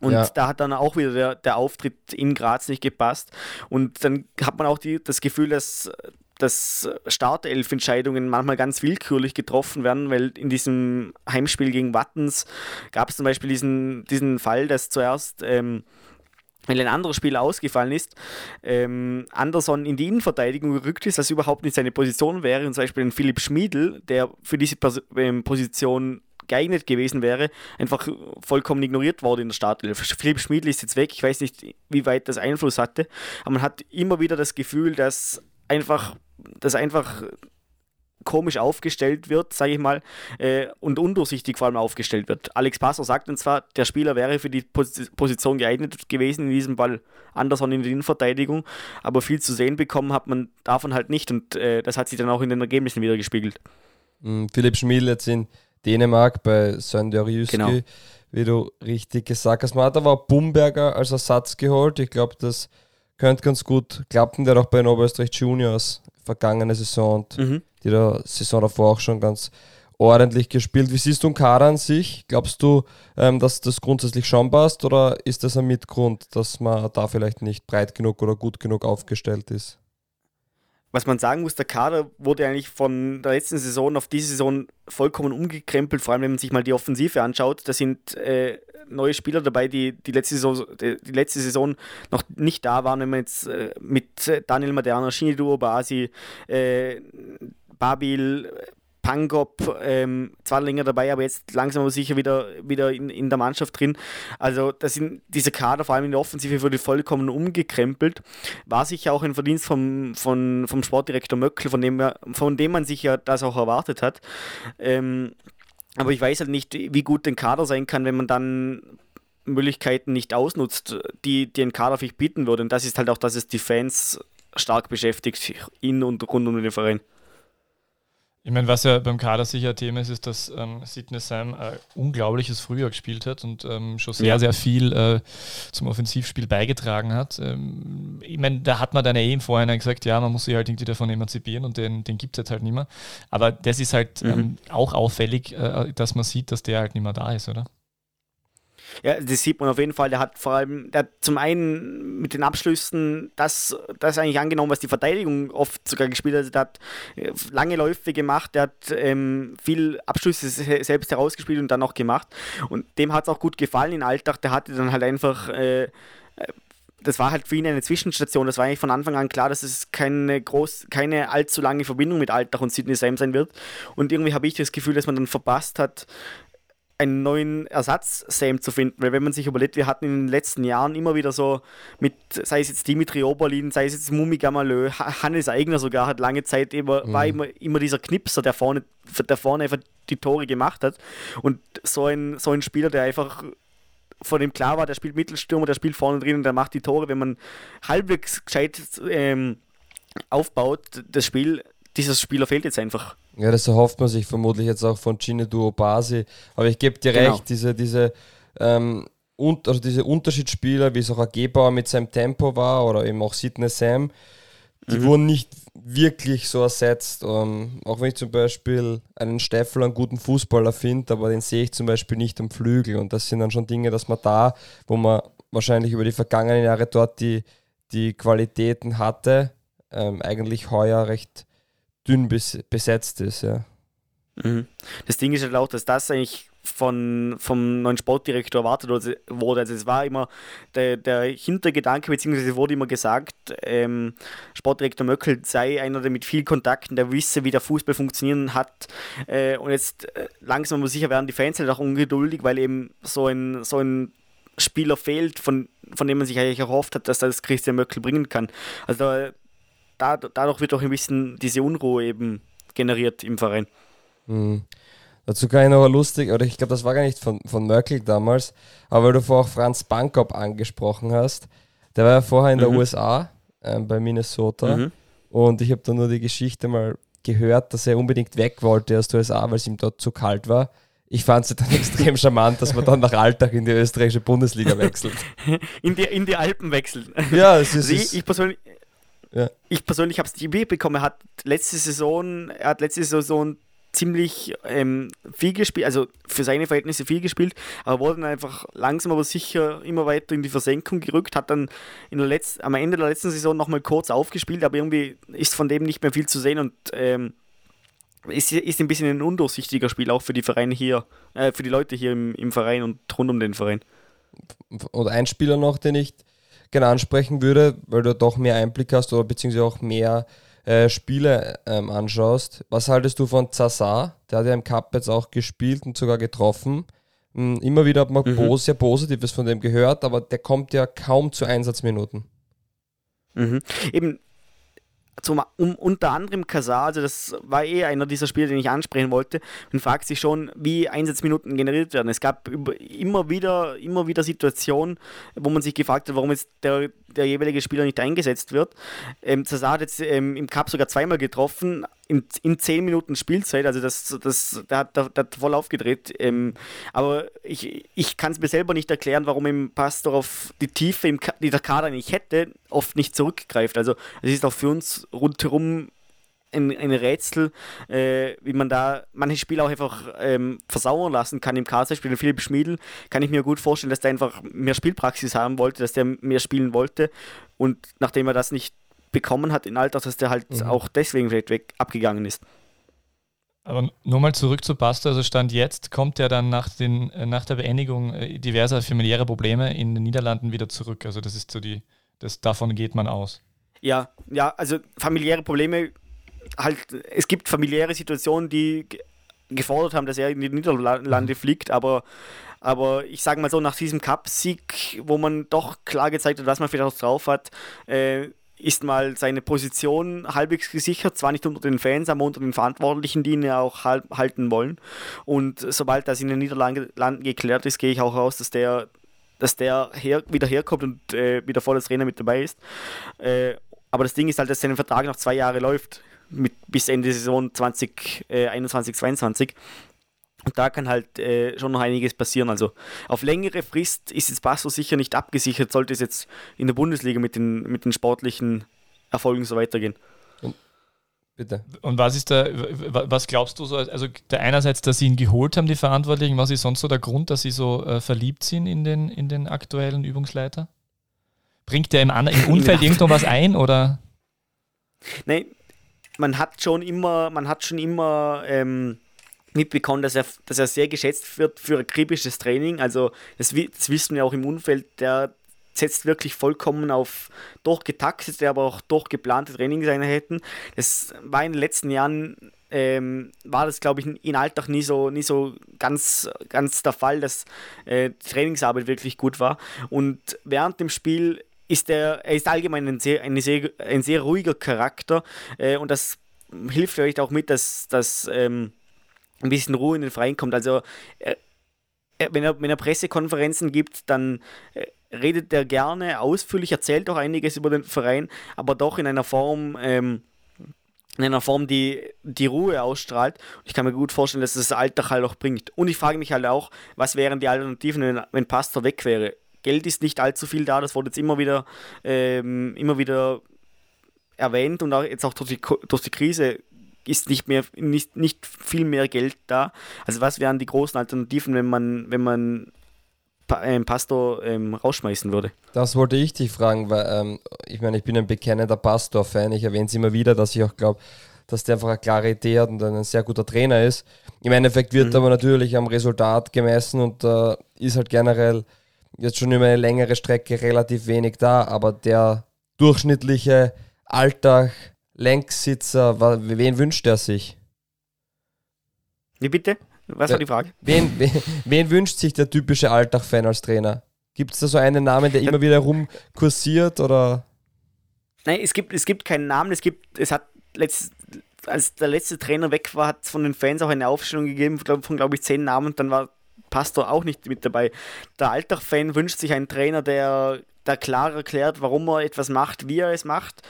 [0.00, 0.26] Und ja.
[0.26, 3.30] da hat dann auch wieder der, der Auftritt in Graz nicht gepasst.
[3.68, 5.90] Und dann hat man auch die, das Gefühl, dass
[6.38, 12.46] dass Startelf-Entscheidungen manchmal ganz willkürlich getroffen werden, weil in diesem Heimspiel gegen Wattens
[12.92, 15.84] gab es zum Beispiel diesen, diesen Fall, dass zuerst ähm,
[16.66, 18.14] weil ein anderer Spieler ausgefallen ist,
[18.62, 22.84] ähm, Anderson in die Innenverteidigung gerückt ist, was überhaupt nicht seine Position wäre, und zum
[22.84, 28.06] Beispiel ein Philipp Schmiedl, der für diese Pers ähm, Position geeignet gewesen wäre, einfach
[28.44, 29.98] vollkommen ignoriert worden in der Startelf.
[29.98, 33.06] Philipp Schmiedl ist jetzt weg, ich weiß nicht, wie weit das Einfluss hatte,
[33.42, 36.16] aber man hat immer wieder das Gefühl, dass einfach,
[36.58, 37.22] dass einfach
[38.24, 40.02] komisch aufgestellt wird, sage ich mal,
[40.38, 42.54] äh, und undurchsichtig vor allem aufgestellt wird.
[42.54, 46.50] Alex Passer sagt uns zwar, der Spieler wäre für die Pos Position geeignet gewesen, in
[46.50, 47.00] diesem Fall
[47.32, 48.64] Anderson in der Innenverteidigung,
[49.02, 52.18] aber viel zu sehen bekommen hat man davon halt nicht und äh, das hat sich
[52.18, 53.60] dann auch in den Ergebnissen wieder gespiegelt.
[54.20, 55.46] Mhm, Philipp Schmiel jetzt in
[55.86, 57.80] Dänemark bei Söndörjyski, genau.
[58.32, 59.74] wie du richtig gesagt hast.
[59.74, 61.98] Man hat aber Bumberger als Ersatz geholt.
[61.98, 62.68] Ich glaube, das
[63.16, 64.44] könnte ganz gut klappen.
[64.44, 67.62] Der hat auch bei den Oberösterreich Juniors vergangene Saison und mhm.
[67.82, 69.50] die der Saison davor auch schon ganz
[69.98, 70.90] ordentlich gespielt.
[70.90, 72.24] Wie siehst du den Kader an sich?
[72.26, 72.84] Glaubst du,
[73.16, 77.42] ähm, dass das grundsätzlich schon passt oder ist das ein Mitgrund, dass man da vielleicht
[77.42, 79.79] nicht breit genug oder gut genug aufgestellt ist?
[80.92, 84.66] Was man sagen muss, der Kader wurde eigentlich von der letzten Saison auf diese Saison
[84.88, 87.62] vollkommen umgekrempelt, vor allem wenn man sich mal die Offensive anschaut.
[87.66, 91.76] Da sind äh, neue Spieler dabei, die die letzte, Saison, die, letzte Saison
[92.10, 96.10] noch nicht da waren, wenn man jetzt äh, mit Daniel Maderna, Shinidu Obasi,
[96.48, 97.00] äh,
[97.78, 98.52] Babil,
[99.10, 103.38] Pangop ähm, zwar länger dabei, aber jetzt langsam aber sicher wieder, wieder in, in der
[103.38, 103.96] Mannschaft drin.
[104.38, 108.22] Also das sind diese Kader, vor allem in der Offensive, wurde vollkommen umgekrempelt.
[108.66, 112.00] War sicher auch ein Verdienst vom, vom, vom Sportdirektor Möckel, von dem,
[112.30, 114.20] von dem man sich ja das auch erwartet hat.
[114.78, 115.32] Ähm,
[115.96, 118.80] aber ich weiß halt nicht, wie gut ein Kader sein kann, wenn man dann
[119.44, 122.62] Möglichkeiten nicht ausnutzt, die, die ein Kader vielleicht bieten würde.
[122.62, 124.20] Und das ist halt auch, dass es die Fans
[124.54, 127.00] stark beschäftigt, in und rund um den Verein.
[128.42, 131.74] Ich meine, was ja beim Kader sicher Thema ist, ist, dass ähm, Sidney Sam ein
[131.94, 135.20] unglaubliches Frühjahr gespielt hat und ähm, schon sehr, sehr viel äh,
[135.72, 137.38] zum Offensivspiel beigetragen hat.
[137.38, 140.54] Ähm, ich meine, da hat man dann eh im Vorhinein gesagt, ja, man muss sich
[140.54, 142.86] halt irgendwie davon emanzipieren und den, den gibt es jetzt halt nicht mehr.
[143.30, 144.30] Aber das ist halt mhm.
[144.30, 147.64] Ähm, auch auffällig, äh, dass man sieht, dass der halt nicht mehr da ist, oder?
[149.02, 150.10] Ja, das sieht man auf jeden Fall.
[150.10, 154.70] Der hat vor allem, der hat zum einen mit den Abschlüssen das, das eigentlich angenommen,
[154.70, 156.54] was die Verteidigung oft sogar gespielt hat.
[156.54, 156.78] Der hat
[157.16, 160.48] äh, lange Läufe gemacht, der hat ähm, viel Abschlüsse
[160.84, 162.28] selbst herausgespielt und dann auch gemacht.
[162.68, 164.40] Und dem hat es auch gut gefallen in Alltag.
[164.42, 165.48] Der hatte dann halt einfach.
[165.48, 165.88] Äh,
[167.02, 168.46] das war halt für ihn eine Zwischenstation.
[168.46, 172.18] Das war eigentlich von Anfang an klar, dass es keine, groß, keine allzu lange Verbindung
[172.18, 173.50] mit Alltag und Sydney Sam sein wird.
[173.96, 176.06] Und irgendwie habe ich das Gefühl, dass man dann verpasst hat,
[177.00, 180.28] einen neuen Ersatz Sam zu finden, weil wenn man sich überlegt, wir hatten in den
[180.28, 181.62] letzten Jahren immer wieder so
[181.98, 186.20] mit, sei es jetzt Dimitri Oberlin, sei es jetzt Mumi Gamalö, Hannes Eigner sogar hat
[186.20, 187.12] lange Zeit immer, mhm.
[187.12, 188.84] war immer, immer dieser Knipser, der vorne,
[189.26, 189.78] der vorne einfach
[190.10, 190.98] die Tore gemacht hat.
[191.40, 193.44] Und so ein, so ein Spieler, der einfach
[194.20, 196.82] von dem klar war, der spielt Mittelstürmer, der spielt vorne drin und der macht die
[196.82, 197.38] Tore, wenn man
[197.88, 199.56] halbwegs gescheit ähm,
[200.28, 201.64] aufbaut, das Spiel,
[201.96, 203.16] dieser Spieler fehlt jetzt einfach.
[203.36, 206.24] Ja, das erhofft man sich vermutlich jetzt auch von Duo Basi.
[206.54, 207.32] Aber ich gebe dir genau.
[207.32, 208.12] recht, diese, diese,
[208.58, 213.06] ähm, und, also diese Unterschiedsspieler, wie es auch ein Gebauer mit seinem Tempo war oder
[213.06, 214.10] eben auch Sidney Sam,
[214.88, 215.04] die mhm.
[215.04, 217.22] wurden nicht wirklich so ersetzt.
[217.22, 221.64] Ähm, auch wenn ich zum Beispiel einen Steffel einen guten Fußballer finde, aber den sehe
[221.64, 222.96] ich zum Beispiel nicht am Flügel.
[222.96, 224.54] Und das sind dann schon Dinge, dass man da,
[224.86, 227.42] wo man wahrscheinlich über die vergangenen Jahre dort die,
[227.92, 229.52] die Qualitäten hatte,
[229.90, 231.46] ähm, eigentlich heuer recht
[232.06, 233.64] dünn bes besetzt ist, ja.
[234.42, 234.66] Mhm.
[235.06, 239.60] Das Ding ist halt auch, dass das eigentlich von, vom neuen Sportdirektor erwartet wurde.
[239.60, 240.28] Also es war immer
[240.74, 244.14] der, der Hintergedanke, beziehungsweise wurde immer gesagt, ähm,
[244.54, 248.88] Sportdirektor Möckel sei einer, der mit viel Kontakten, der wisse, wie der Fußball funktionieren hat.
[249.26, 252.90] Äh, und jetzt äh, langsam aber sicher werden die Fans halt auch ungeduldig, weil eben
[253.02, 254.12] so ein, so ein
[254.58, 258.28] Spieler fehlt, von, von dem man sich eigentlich erhofft hat, dass das Christian Möckel bringen
[258.28, 258.48] kann.
[258.86, 259.30] Also da,
[260.00, 262.40] dadurch wird auch ein bisschen diese Unruhe eben
[262.74, 263.66] generiert im Verein.
[264.26, 264.62] Mhm.
[265.26, 268.00] Dazu kann ich noch lustig, oder ich glaube, das war gar nicht von, von Merkel
[268.00, 268.52] damals,
[268.88, 271.46] aber weil du vorher auch Franz Bankop angesprochen hast,
[271.94, 272.78] der war ja vorher in der mhm.
[272.78, 273.30] USA
[273.62, 274.92] ähm, bei Minnesota mhm.
[275.28, 279.08] und ich habe da nur die Geschichte mal gehört, dass er unbedingt weg wollte aus
[279.08, 280.70] der USA, weil es ihm dort zu kalt war.
[281.08, 284.78] Ich fand es dann extrem charmant, dass man dann nach Alltag in die österreichische Bundesliga
[284.78, 285.14] wechselt.
[285.82, 287.08] in, die, in die Alpen wechselt.
[287.30, 287.90] Ja, es ist.
[287.90, 288.58] Also ich, ich persönlich,
[289.32, 289.50] ja.
[289.68, 290.96] Ich persönlich habe es nicht mitbekommen.
[290.96, 293.56] Er hat letzte Saison, er hat letzte Saison
[293.92, 299.10] ziemlich ähm, viel gespielt, also für seine Verhältnisse viel gespielt, aber wurde dann einfach langsam
[299.10, 301.68] aber sicher immer weiter in die Versenkung gerückt, hat dann
[302.10, 305.68] in der Letz am Ende der letzten Saison nochmal kurz aufgespielt, aber irgendwie ist von
[305.68, 307.32] dem nicht mehr viel zu sehen und ähm,
[308.28, 311.70] ist, ist ein bisschen ein undurchsichtiger Spiel auch für die Vereine hier, äh, für die
[311.70, 313.80] Leute hier im, im Verein und rund um den Verein.
[314.92, 316.14] Und ein Spieler noch, den ich
[316.70, 320.26] gerne ansprechen würde, weil du doch mehr Einblick hast oder beziehungsweise auch mehr
[320.64, 322.64] äh, Spiele ähm, anschaust.
[322.70, 324.16] Was haltest du von Zaza?
[324.30, 326.84] Der hat ja im Cup jetzt auch gespielt und sogar getroffen.
[327.34, 328.56] Hm, immer wieder hat man mhm.
[328.56, 332.24] sehr Positives von dem gehört, aber der kommt ja kaum zu Einsatzminuten.
[333.34, 333.60] Mhm.
[333.92, 334.18] Eben,
[335.22, 339.10] zum, um, unter anderem Kasar, also das war eh einer dieser Spiele, den ich ansprechen
[339.10, 339.40] wollte.
[339.72, 342.08] Man fragt sich schon, wie Einsatzminuten generiert werden.
[342.08, 344.98] Es gab immer wieder, immer wieder Situationen,
[345.34, 348.74] wo man sich gefragt hat, warum jetzt der, der jeweilige Spieler nicht eingesetzt wird.
[349.22, 353.66] Ähm, Zazar hat jetzt ähm, im Cup sogar zweimal getroffen, in, in 10 Minuten Spielzeit,
[353.66, 356.12] also das, das, der, hat, der, der hat voll aufgedreht.
[356.18, 356.54] Ähm,
[356.92, 361.06] aber ich, ich kann es mir selber nicht erklären, warum im Pastor auf die Tiefe,
[361.06, 363.78] im, die der Kader nicht hätte, oft nicht zurückgreift.
[363.78, 365.88] Also es ist auch für uns rundherum
[366.52, 367.52] ein, ein Rätsel,
[367.86, 371.54] äh, wie man da manche Spieler auch einfach ähm, versauern lassen kann.
[371.54, 372.76] Im Kader-Spiel Philipp Schmiedl
[373.10, 376.40] kann ich mir gut vorstellen, dass der einfach mehr Spielpraxis haben wollte, dass der mehr
[376.40, 377.08] spielen wollte
[377.56, 378.74] und nachdem er das nicht
[379.12, 380.62] bekommen hat in Alter, dass der halt mhm.
[380.62, 382.42] auch deswegen vielleicht weg abgegangen ist.
[383.62, 387.26] Aber nur mal zurück zu Pasta, also Stand jetzt kommt er dann nach, den, äh,
[387.26, 391.04] nach der Beendigung äh, diverser familiärer Probleme in den Niederlanden wieder zurück.
[391.04, 391.82] Also das ist so die,
[392.18, 393.42] das, davon geht man aus.
[393.80, 395.92] Ja, ja, also familiäre Probleme
[396.58, 396.78] halt,
[397.10, 398.86] es gibt familiäre Situationen, die
[399.48, 401.38] gefordert haben, dass er in die Niederlande mhm.
[401.38, 402.04] fliegt, aber,
[402.60, 406.60] aber ich sage mal so, nach diesem Cup-Sieg, wo man doch klar gezeigt hat, was
[406.60, 407.50] man vielleicht auch drauf hat,
[407.86, 408.28] äh,
[408.62, 413.22] ist mal seine Position halbwegs gesichert, zwar nicht unter den Fans, aber unter den Verantwortlichen,
[413.22, 414.78] die ihn ja auch halten wollen.
[415.24, 418.88] Und sobald das in den Niederlanden geklärt ist, gehe ich auch raus, dass der,
[419.38, 422.58] dass der her, wieder herkommt und äh, wieder volles Trainer mit dabei ist.
[423.18, 423.54] Äh,
[423.90, 427.12] aber das Ding ist halt, dass sein Vertrag noch zwei Jahre läuft mit, bis Ende
[427.12, 429.54] Saison 2021, äh, 2022.
[430.44, 432.50] Und da kann halt äh, schon noch einiges passieren.
[432.50, 432.72] Also
[433.08, 437.20] auf längere Frist ist jetzt Basso sicher nicht abgesichert, sollte es jetzt in der Bundesliga
[437.20, 438.64] mit den, mit den sportlichen
[439.10, 439.94] Erfolgen so weitergehen.
[440.40, 440.54] Und,
[441.36, 441.64] bitte.
[441.82, 445.56] Und was ist da, was glaubst du so, also der einerseits, dass sie ihn geholt
[445.56, 448.66] haben, die Verantwortlichen, was ist sonst so der Grund, dass sie so äh, verliebt sind
[448.66, 450.68] in den, in den aktuellen Übungsleiter?
[451.66, 453.98] Bringt der im, im Umfeld irgendwas ein oder?
[455.26, 455.46] Nein,
[456.18, 458.98] man hat schon immer, man hat schon immer ähm,
[459.52, 462.80] mitbekommen, dass er, dass er sehr geschätzt wird für akribisches Training.
[462.80, 465.34] Also das, das wissen wir auch im Umfeld, der
[465.74, 467.30] setzt wirklich vollkommen auf
[467.62, 470.40] durchgetaktete, aber auch durchgeplante Trainingseinheiten.
[470.76, 472.36] Das war in den letzten Jahren
[472.70, 477.20] ähm, war das, glaube ich, in Alltag nie so, nie so ganz, ganz der Fall,
[477.20, 477.44] dass
[477.84, 479.58] äh, die Trainingsarbeit wirklich gut war.
[479.88, 484.22] Und während dem Spiel ist er, er ist allgemein ein sehr, ein sehr, ein sehr
[484.22, 485.22] ruhiger Charakter
[485.58, 486.18] äh, und das
[486.70, 488.72] hilft vielleicht auch mit, dass, dass ähm,
[489.42, 490.54] ein bisschen Ruhe in den Verein kommt.
[490.54, 490.82] Also
[491.18, 491.36] äh,
[492.30, 494.40] wenn, er, wenn er Pressekonferenzen gibt, dann
[494.74, 499.24] äh, redet er gerne ausführlich, erzählt auch einiges über den Verein, aber doch in einer
[499.24, 500.22] Form, ähm,
[501.16, 503.38] in einer Form, die die Ruhe ausstrahlt.
[503.64, 505.76] Ich kann mir gut vorstellen, dass das Alltag halt auch bringt.
[505.76, 509.34] Und ich frage mich halt auch, was wären die Alternativen, wenn, wenn Pastor weg wäre?
[509.62, 511.66] Geld ist nicht allzu viel da, das wurde jetzt immer wieder,
[512.04, 513.42] ähm, immer wieder
[514.36, 516.60] erwähnt und auch jetzt auch durch die, durch die Krise
[517.06, 519.72] ist nicht mehr nicht, nicht viel mehr Geld da.
[520.06, 522.72] Also was wären die großen Alternativen, wenn man, wenn man
[523.48, 525.50] einen Pastor ähm, rausschmeißen würde?
[525.72, 529.52] Das wollte ich dich fragen, weil ähm, ich meine, ich bin ein bekennender Pastor-Fan.
[529.52, 531.00] Ich erwähne es immer wieder, dass ich auch glaube,
[531.46, 534.06] dass der einfach eine klare Idee hat und ein sehr guter Trainer ist.
[534.42, 535.16] Im Endeffekt wird mhm.
[535.16, 538.64] aber natürlich am Resultat gemessen und äh, ist halt generell
[539.18, 542.44] jetzt schon über eine längere Strecke relativ wenig da, aber der
[542.78, 544.72] durchschnittliche Alltag,
[545.20, 547.58] Lenksitzer, wen wünscht er sich?
[549.38, 549.76] Wie bitte?
[550.06, 550.70] Was war die Frage?
[550.80, 551.30] Wen, wen,
[551.66, 554.02] wen wünscht sich der typische Alltag-Fan als Trainer?
[554.34, 557.44] Gibt es da so einen Namen, der immer wieder rumkursiert oder?
[558.46, 559.72] Nein, es gibt, es gibt keinen Namen.
[559.72, 561.12] Es gibt, es hat letzt,
[561.66, 564.78] als der letzte Trainer weg war, hat es von den Fans auch eine Aufstellung gegeben
[564.78, 566.30] von, von glaube ich, zehn Namen und dann war
[566.70, 567.92] Pastor auch nicht mit dabei.
[568.38, 572.98] Der Alltag-Fan wünscht sich einen Trainer, der, der klar erklärt, warum er etwas macht, wie
[572.98, 573.62] er es macht,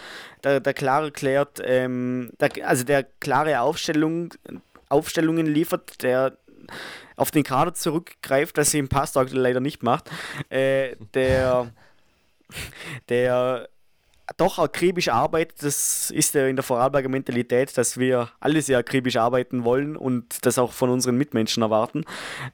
[0.43, 4.35] der, der klar erklärt, ähm, der, also der klare Aufstellung,
[4.89, 6.37] Aufstellungen liefert, der
[7.17, 10.11] auf den Kader zurückgreift, was sie im Pastor leider nicht macht,
[10.49, 11.73] äh, der,
[13.09, 13.69] der
[14.37, 15.63] doch akribisch arbeitet.
[15.63, 20.47] Das ist ja in der Vorarlberger Mentalität, dass wir alle sehr akribisch arbeiten wollen und
[20.47, 22.05] das auch von unseren Mitmenschen erwarten.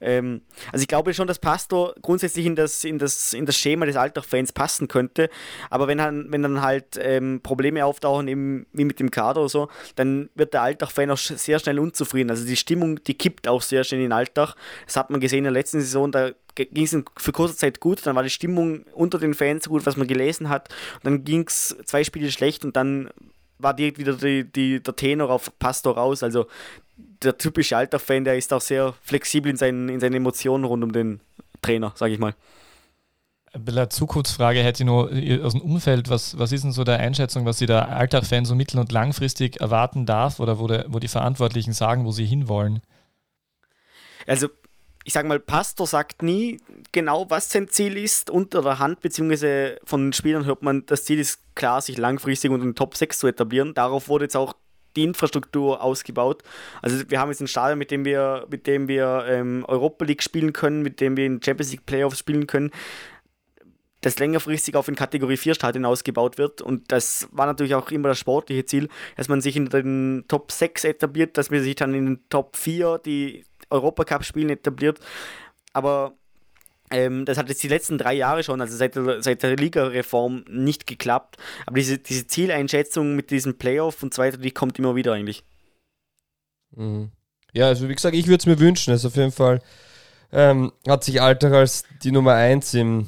[0.01, 3.85] Ähm, also ich glaube schon, dass Pastor grundsätzlich in das, in das, in das Schema
[3.85, 5.29] des Alltag-Fans passen könnte.
[5.69, 9.49] Aber wenn, dann, wenn dann halt ähm, Probleme auftauchen, eben wie mit dem Kader oder
[9.49, 12.29] so, dann wird der Alltag-Fan auch sehr schnell unzufrieden.
[12.29, 14.55] Also die Stimmung, die kippt auch sehr schnell in den Alltag.
[14.85, 16.31] Das hat man gesehen in der letzten Saison, da
[16.65, 19.97] ging es für kurze Zeit gut, dann war die Stimmung unter den Fans gut, was
[19.97, 20.69] man gelesen hat.
[20.95, 23.09] Und dann ging es zwei Spiele schlecht und dann
[23.59, 26.23] war direkt wieder die, die, der Tenor auf Pastor raus.
[26.23, 26.47] Also
[27.23, 30.91] der typische Alter-Fan, der ist auch sehr flexibel in seinen, in seinen Emotionen rund um
[30.91, 31.19] den
[31.61, 32.35] Trainer, sage ich mal.
[33.53, 35.09] Eine Zukunftsfrage hätte ich noch
[35.43, 36.09] aus dem Umfeld.
[36.09, 39.59] Was, was ist denn so der Einschätzung, was Sie der Alltag-Fan so mittel- und langfristig
[39.59, 42.81] erwarten darf oder wo, der, wo die Verantwortlichen sagen, wo sie hinwollen?
[44.27, 44.49] Also
[45.07, 46.59] ich sage mal, Pastor sagt nie
[46.91, 51.05] genau, was sein Ziel ist unter der Hand, beziehungsweise von den Spielern hört man, das
[51.05, 53.73] Ziel ist klar, sich langfristig unter den Top 6 zu etablieren.
[53.73, 54.53] Darauf wurde jetzt auch
[54.97, 56.43] die Infrastruktur ausgebaut.
[56.81, 60.21] Also wir haben jetzt ein Stadion, mit dem wir, mit dem wir ähm, Europa League
[60.21, 62.71] spielen können, mit dem wir in Champions League Playoffs spielen können
[64.01, 66.61] das längerfristig auf ein Kategorie 4 Stadion ausgebaut wird.
[66.61, 70.51] Und das war natürlich auch immer das sportliche Ziel, dass man sich in den Top
[70.51, 74.99] 6 etabliert, dass man sich dann in den Top 4, die Europacup-Spielen etabliert.
[75.73, 76.13] Aber
[76.89, 80.45] ähm, das hat jetzt die letzten drei Jahre schon, also seit der, seit der Liga-Reform,
[80.49, 81.37] nicht geklappt.
[81.65, 85.43] Aber diese, diese Zieleinschätzung mit diesem Playoff und so weiter, die kommt immer wieder eigentlich.
[86.75, 87.11] Mhm.
[87.53, 88.91] Ja, also wie gesagt, ich würde es mir wünschen.
[88.91, 89.61] Also auf jeden Fall
[90.31, 93.07] ähm, hat sich Alter als die Nummer 1 im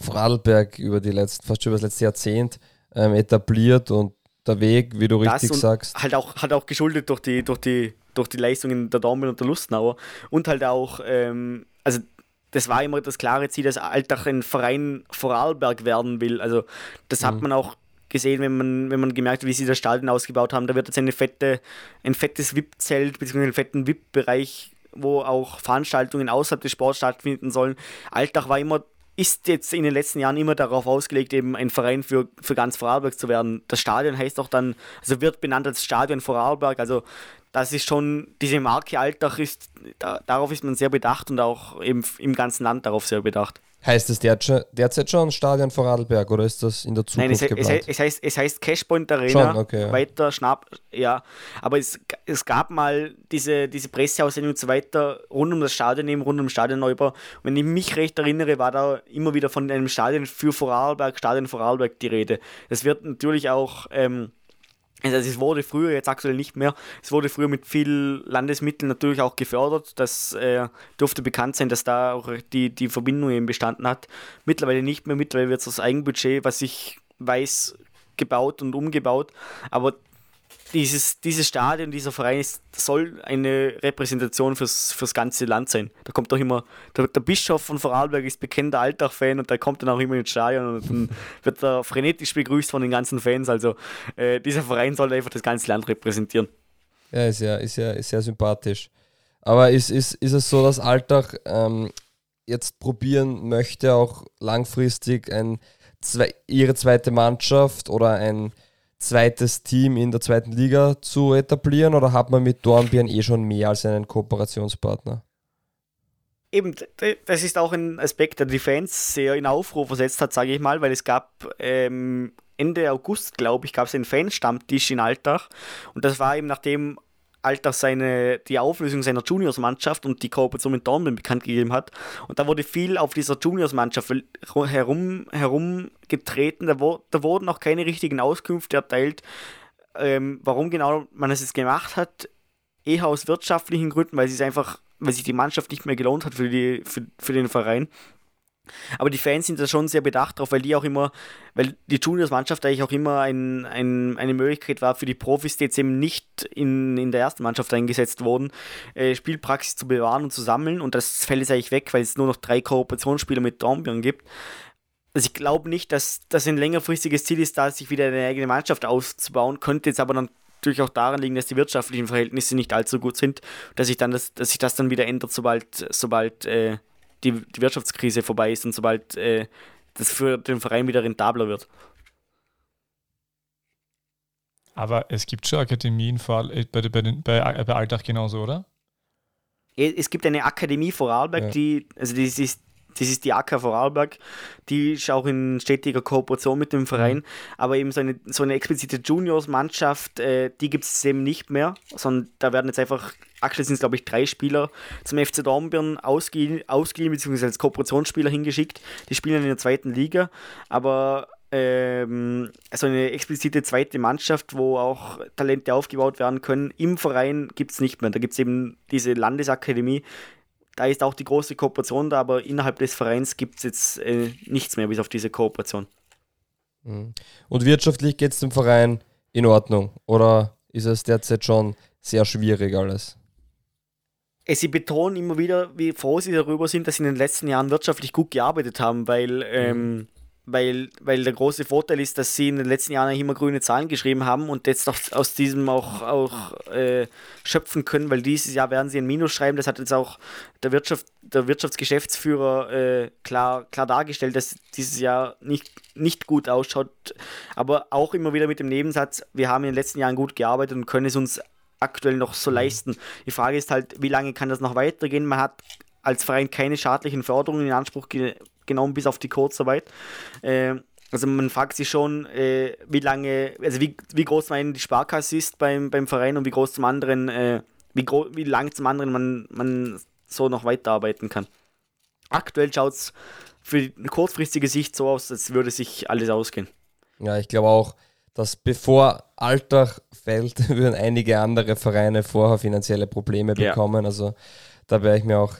[0.00, 2.58] Vorarlberg über die letzten, fast schon über das letzte Jahrzehnt
[2.94, 4.12] ähm, etabliert und
[4.46, 5.96] der Weg, wie du das richtig sagst.
[5.96, 9.40] Halt auch, halt auch geschuldet durch die, durch die durch die Leistungen der Daumen und
[9.40, 9.96] der Lustnauer
[10.30, 12.00] und halt auch, ähm, also
[12.50, 16.40] das war immer das klare Ziel, dass Altach ein Verein Vorarlberg werden will.
[16.40, 16.64] Also
[17.08, 17.26] das mhm.
[17.26, 17.76] hat man auch
[18.08, 20.66] gesehen, wenn man, wenn man gemerkt hat, wie sie das Stadion ausgebaut haben.
[20.66, 21.60] Da wird jetzt eine fette,
[22.02, 23.42] ein fettes VIP-Zelt bzw.
[23.42, 27.76] einen fetten VIP-Bereich, wo auch Veranstaltungen außerhalb des Sports stattfinden sollen.
[28.10, 28.84] Altach war immer
[29.18, 32.76] ist jetzt in den letzten Jahren immer darauf ausgelegt, eben ein Verein für, für ganz
[32.76, 33.62] Vorarlberg zu werden.
[33.66, 36.78] Das Stadion heißt auch dann, also wird benannt als Stadion Vorarlberg.
[36.78, 37.02] Also
[37.56, 41.80] das ist schon, diese Marke Alltag ist, da, darauf ist man sehr bedacht und auch
[41.82, 43.62] eben im ganzen Land darauf sehr bedacht.
[43.86, 47.40] Heißt es derzeit schon Stadion vor Radlberg oder ist das in der Zukunft Nein, es,
[47.40, 47.84] geplant?
[47.86, 49.92] Es, heißt, es heißt Cashpoint Arena, schon, okay, ja.
[49.92, 51.22] weiter Schnapp, ja.
[51.62, 56.08] Aber es, es gab mal diese, diese Presseaussendung und so weiter rund um das Stadion,
[56.08, 57.06] eben rund um den Stadionneubau.
[57.06, 57.14] Und
[57.44, 61.46] wenn ich mich recht erinnere, war da immer wieder von einem Stadion für Vorarlberg, Stadion
[61.46, 62.38] Vorarlberg die Rede.
[62.68, 64.32] Es wird natürlich auch ähm,
[65.14, 69.20] also es wurde früher, jetzt aktuell nicht mehr, es wurde früher mit viel Landesmitteln natürlich
[69.20, 69.98] auch gefördert.
[69.98, 70.68] Das äh,
[71.00, 74.08] dürfte bekannt sein, dass da auch die, die Verbindung eben bestanden hat.
[74.44, 77.76] Mittlerweile nicht mehr, mittlerweile wird es das Eigenbudget, was ich weiß,
[78.16, 79.32] gebaut und umgebaut.
[79.70, 79.94] Aber
[80.72, 85.90] dieses, dieses Stadion, dieser Verein ist, soll eine Repräsentation fürs, fürs ganze Land sein.
[86.04, 86.64] Da kommt doch immer,
[86.96, 90.30] der, der Bischof von Vorarlberg ist bekannter Alltag-Fan und der kommt dann auch immer ins
[90.30, 91.10] Stadion und dann
[91.42, 93.48] wird er frenetisch begrüßt von den ganzen Fans.
[93.48, 93.76] Also
[94.16, 96.48] äh, dieser Verein soll einfach das ganze Land repräsentieren.
[97.12, 98.90] Ja, ist ja, ist ja ist sehr sympathisch.
[99.42, 101.92] Aber ist, ist, ist es so, dass Alltag ähm,
[102.46, 105.58] jetzt probieren möchte, auch langfristig ein,
[106.00, 108.52] zwei, ihre zweite Mannschaft oder ein
[108.98, 113.42] zweites Team in der zweiten Liga zu etablieren oder hat man mit Dornbirn eh schon
[113.42, 115.22] mehr als einen Kooperationspartner?
[116.52, 116.74] Eben,
[117.26, 120.60] das ist auch ein Aspekt, der die Fans sehr in Aufruhr versetzt hat, sage ich
[120.60, 125.48] mal, weil es gab ähm, Ende August, glaube ich, gab es einen Fanstammtisch in Altach
[125.94, 126.98] und das war eben nachdem
[127.46, 131.92] Alter seine, die Auflösung seiner Juniors-Mannschaft und die Kooperation mit Dortmund bekannt gegeben hat.
[132.26, 134.12] Und da wurde viel auf dieser Juniors-Mannschaft
[134.52, 136.66] herum, herumgetreten.
[136.66, 139.22] Da, wo, da wurden auch keine richtigen Auskünfte erteilt,
[139.94, 142.28] ähm, warum genau man es jetzt gemacht hat.
[142.84, 146.34] Eher aus wirtschaftlichen Gründen, weil es einfach, weil sich die Mannschaft nicht mehr gelohnt hat
[146.34, 147.88] für, die, für, für den Verein.
[148.98, 151.12] Aber die Fans sind da schon sehr bedacht drauf, weil die auch immer,
[151.54, 155.64] weil die Juniors-Mannschaft eigentlich auch immer ein, ein, eine Möglichkeit war für die Profis, die
[155.64, 158.50] jetzt eben nicht in, in der ersten Mannschaft eingesetzt wurden,
[158.94, 160.80] äh, Spielpraxis zu bewahren und zu sammeln.
[160.80, 164.26] Und das fällt jetzt eigentlich weg, weil es nur noch drei Kooperationsspieler mit Dornbirn gibt.
[165.14, 168.46] Also ich glaube nicht, dass das ein längerfristiges Ziel ist, da sich wieder eine eigene
[168.46, 170.28] Mannschaft auszubauen, könnte jetzt aber dann
[170.66, 173.40] natürlich auch daran liegen, dass die wirtschaftlichen Verhältnisse nicht allzu gut sind,
[173.76, 176.78] dass sich dann das, dass sich das dann wieder ändert, sobald, sobald äh,
[177.24, 179.46] die, die Wirtschaftskrise vorbei ist und sobald äh,
[179.94, 181.68] das für den Verein wieder rentabler wird.
[184.74, 188.66] Aber es gibt schon Akademien vor, äh, bei, bei, bei, bei Alltag genauso, oder?
[189.74, 191.50] Es gibt eine Akademie Vorarlberg, ja.
[191.50, 192.50] die, also die, die,
[192.98, 194.18] das ist die AK Vorarlberg,
[194.68, 197.24] die ist auch in stetiger Kooperation mit dem Verein, mhm.
[197.58, 201.74] aber eben so eine, so eine explizite Juniors-Mannschaft, äh, die gibt es eben nicht mehr,
[201.94, 204.70] sondern da werden jetzt einfach, aktuell sind es glaube ich drei Spieler
[205.04, 207.46] zum FC Dornbirn ausgeliehen, ausgeliehen bzw.
[207.46, 210.30] als Kooperationsspieler hingeschickt, die spielen in der zweiten Liga,
[210.68, 217.48] aber ähm, so eine explizite zweite Mannschaft, wo auch Talente aufgebaut werden können, im Verein
[217.54, 218.10] gibt es nicht mehr.
[218.10, 220.02] Da gibt es eben diese Landesakademie,
[220.76, 224.30] da ist auch die große Kooperation da, aber innerhalb des Vereins gibt es jetzt äh,
[224.46, 225.86] nichts mehr bis auf diese Kooperation.
[226.84, 227.14] Mhm.
[227.48, 232.74] Und wirtschaftlich geht es dem Verein in Ordnung oder ist es derzeit schon sehr schwierig
[232.74, 233.16] alles?
[234.48, 237.70] Sie betonen immer wieder, wie froh sie darüber sind, dass sie in den letzten Jahren
[237.70, 240.08] wirtschaftlich gut gearbeitet haben, weil ähm, mhm
[240.46, 243.88] weil, weil der große Vorteil ist, dass sie in den letzten Jahren immer grüne Zahlen
[243.88, 247.08] geschrieben haben und jetzt auch aus diesem auch, auch äh,
[247.42, 249.56] schöpfen können, weil dieses Jahr werden sie ein Minus schreiben.
[249.56, 250.20] Das hat jetzt auch
[250.62, 256.90] der, Wirtschaft, der Wirtschaftsgeschäftsführer äh, klar, klar dargestellt, dass dieses Jahr nicht, nicht gut ausschaut,
[257.56, 260.76] aber auch immer wieder mit dem Nebensatz, wir haben in den letzten Jahren gut gearbeitet
[260.76, 261.40] und können es uns
[261.80, 262.54] aktuell noch so mhm.
[262.56, 262.96] leisten.
[263.26, 265.26] Die Frage ist halt, wie lange kann das noch weitergehen?
[265.26, 265.60] Man hat
[266.02, 268.08] als Verein keine schadlichen Förderungen in Anspruch
[268.66, 269.84] ge genommen, bis auf die Kurzarbeit.
[270.42, 270.76] Äh,
[271.12, 275.36] also man fragt sich schon, äh, wie lange, also wie, wie groß man die Sparkasse
[275.36, 277.62] ist beim, beim Verein und wie groß zum anderen, äh,
[277.94, 281.46] wie, wie lang zum anderen man, man so noch weiterarbeiten kann.
[282.28, 283.12] Aktuell schaut es
[283.62, 286.68] für eine kurzfristige Sicht so aus, als würde sich alles ausgehen.
[287.18, 287.94] Ja, ich glaube auch,
[288.34, 294.04] dass bevor Alltag fällt, würden einige andere Vereine vorher finanzielle Probleme bekommen.
[294.04, 294.08] Ja.
[294.08, 294.34] Also
[294.86, 295.54] da wäre ich mir auch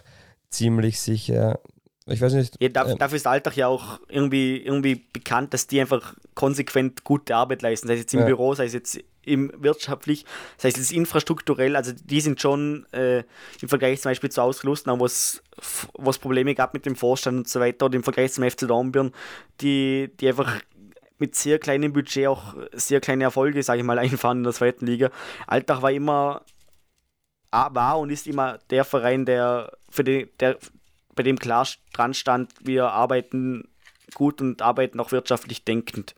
[0.51, 1.61] ziemlich sicher.
[2.09, 2.55] Ich weiß nicht.
[2.61, 7.03] Ja, dafür, äh, dafür ist Alltag ja auch irgendwie, irgendwie bekannt, dass die einfach konsequent
[7.03, 8.27] gute Arbeit leisten, sei es jetzt im ja.
[8.27, 10.25] Büro, sei es jetzt im wirtschaftlich,
[10.57, 13.25] sei es jetzt infrastrukturell, also die sind schon äh,
[13.61, 15.43] im Vergleich zum Beispiel zu Ausgelusten, wo es
[16.21, 19.13] Probleme gab mit dem Vorstand und so weiter, oder im Vergleich zum FC Dornbirn,
[19.61, 20.61] die, die einfach
[21.19, 24.87] mit sehr kleinem Budget auch sehr kleine Erfolge, sage ich mal, einfahren in der zweiten
[24.87, 25.11] Liga.
[25.49, 26.43] Alltag war immer
[27.51, 30.59] war und ist immer der Verein, der für den, der
[31.17, 33.65] bei dem klar dran stand, wir arbeiten
[34.15, 36.15] gut und arbeiten auch wirtschaftlich denkend.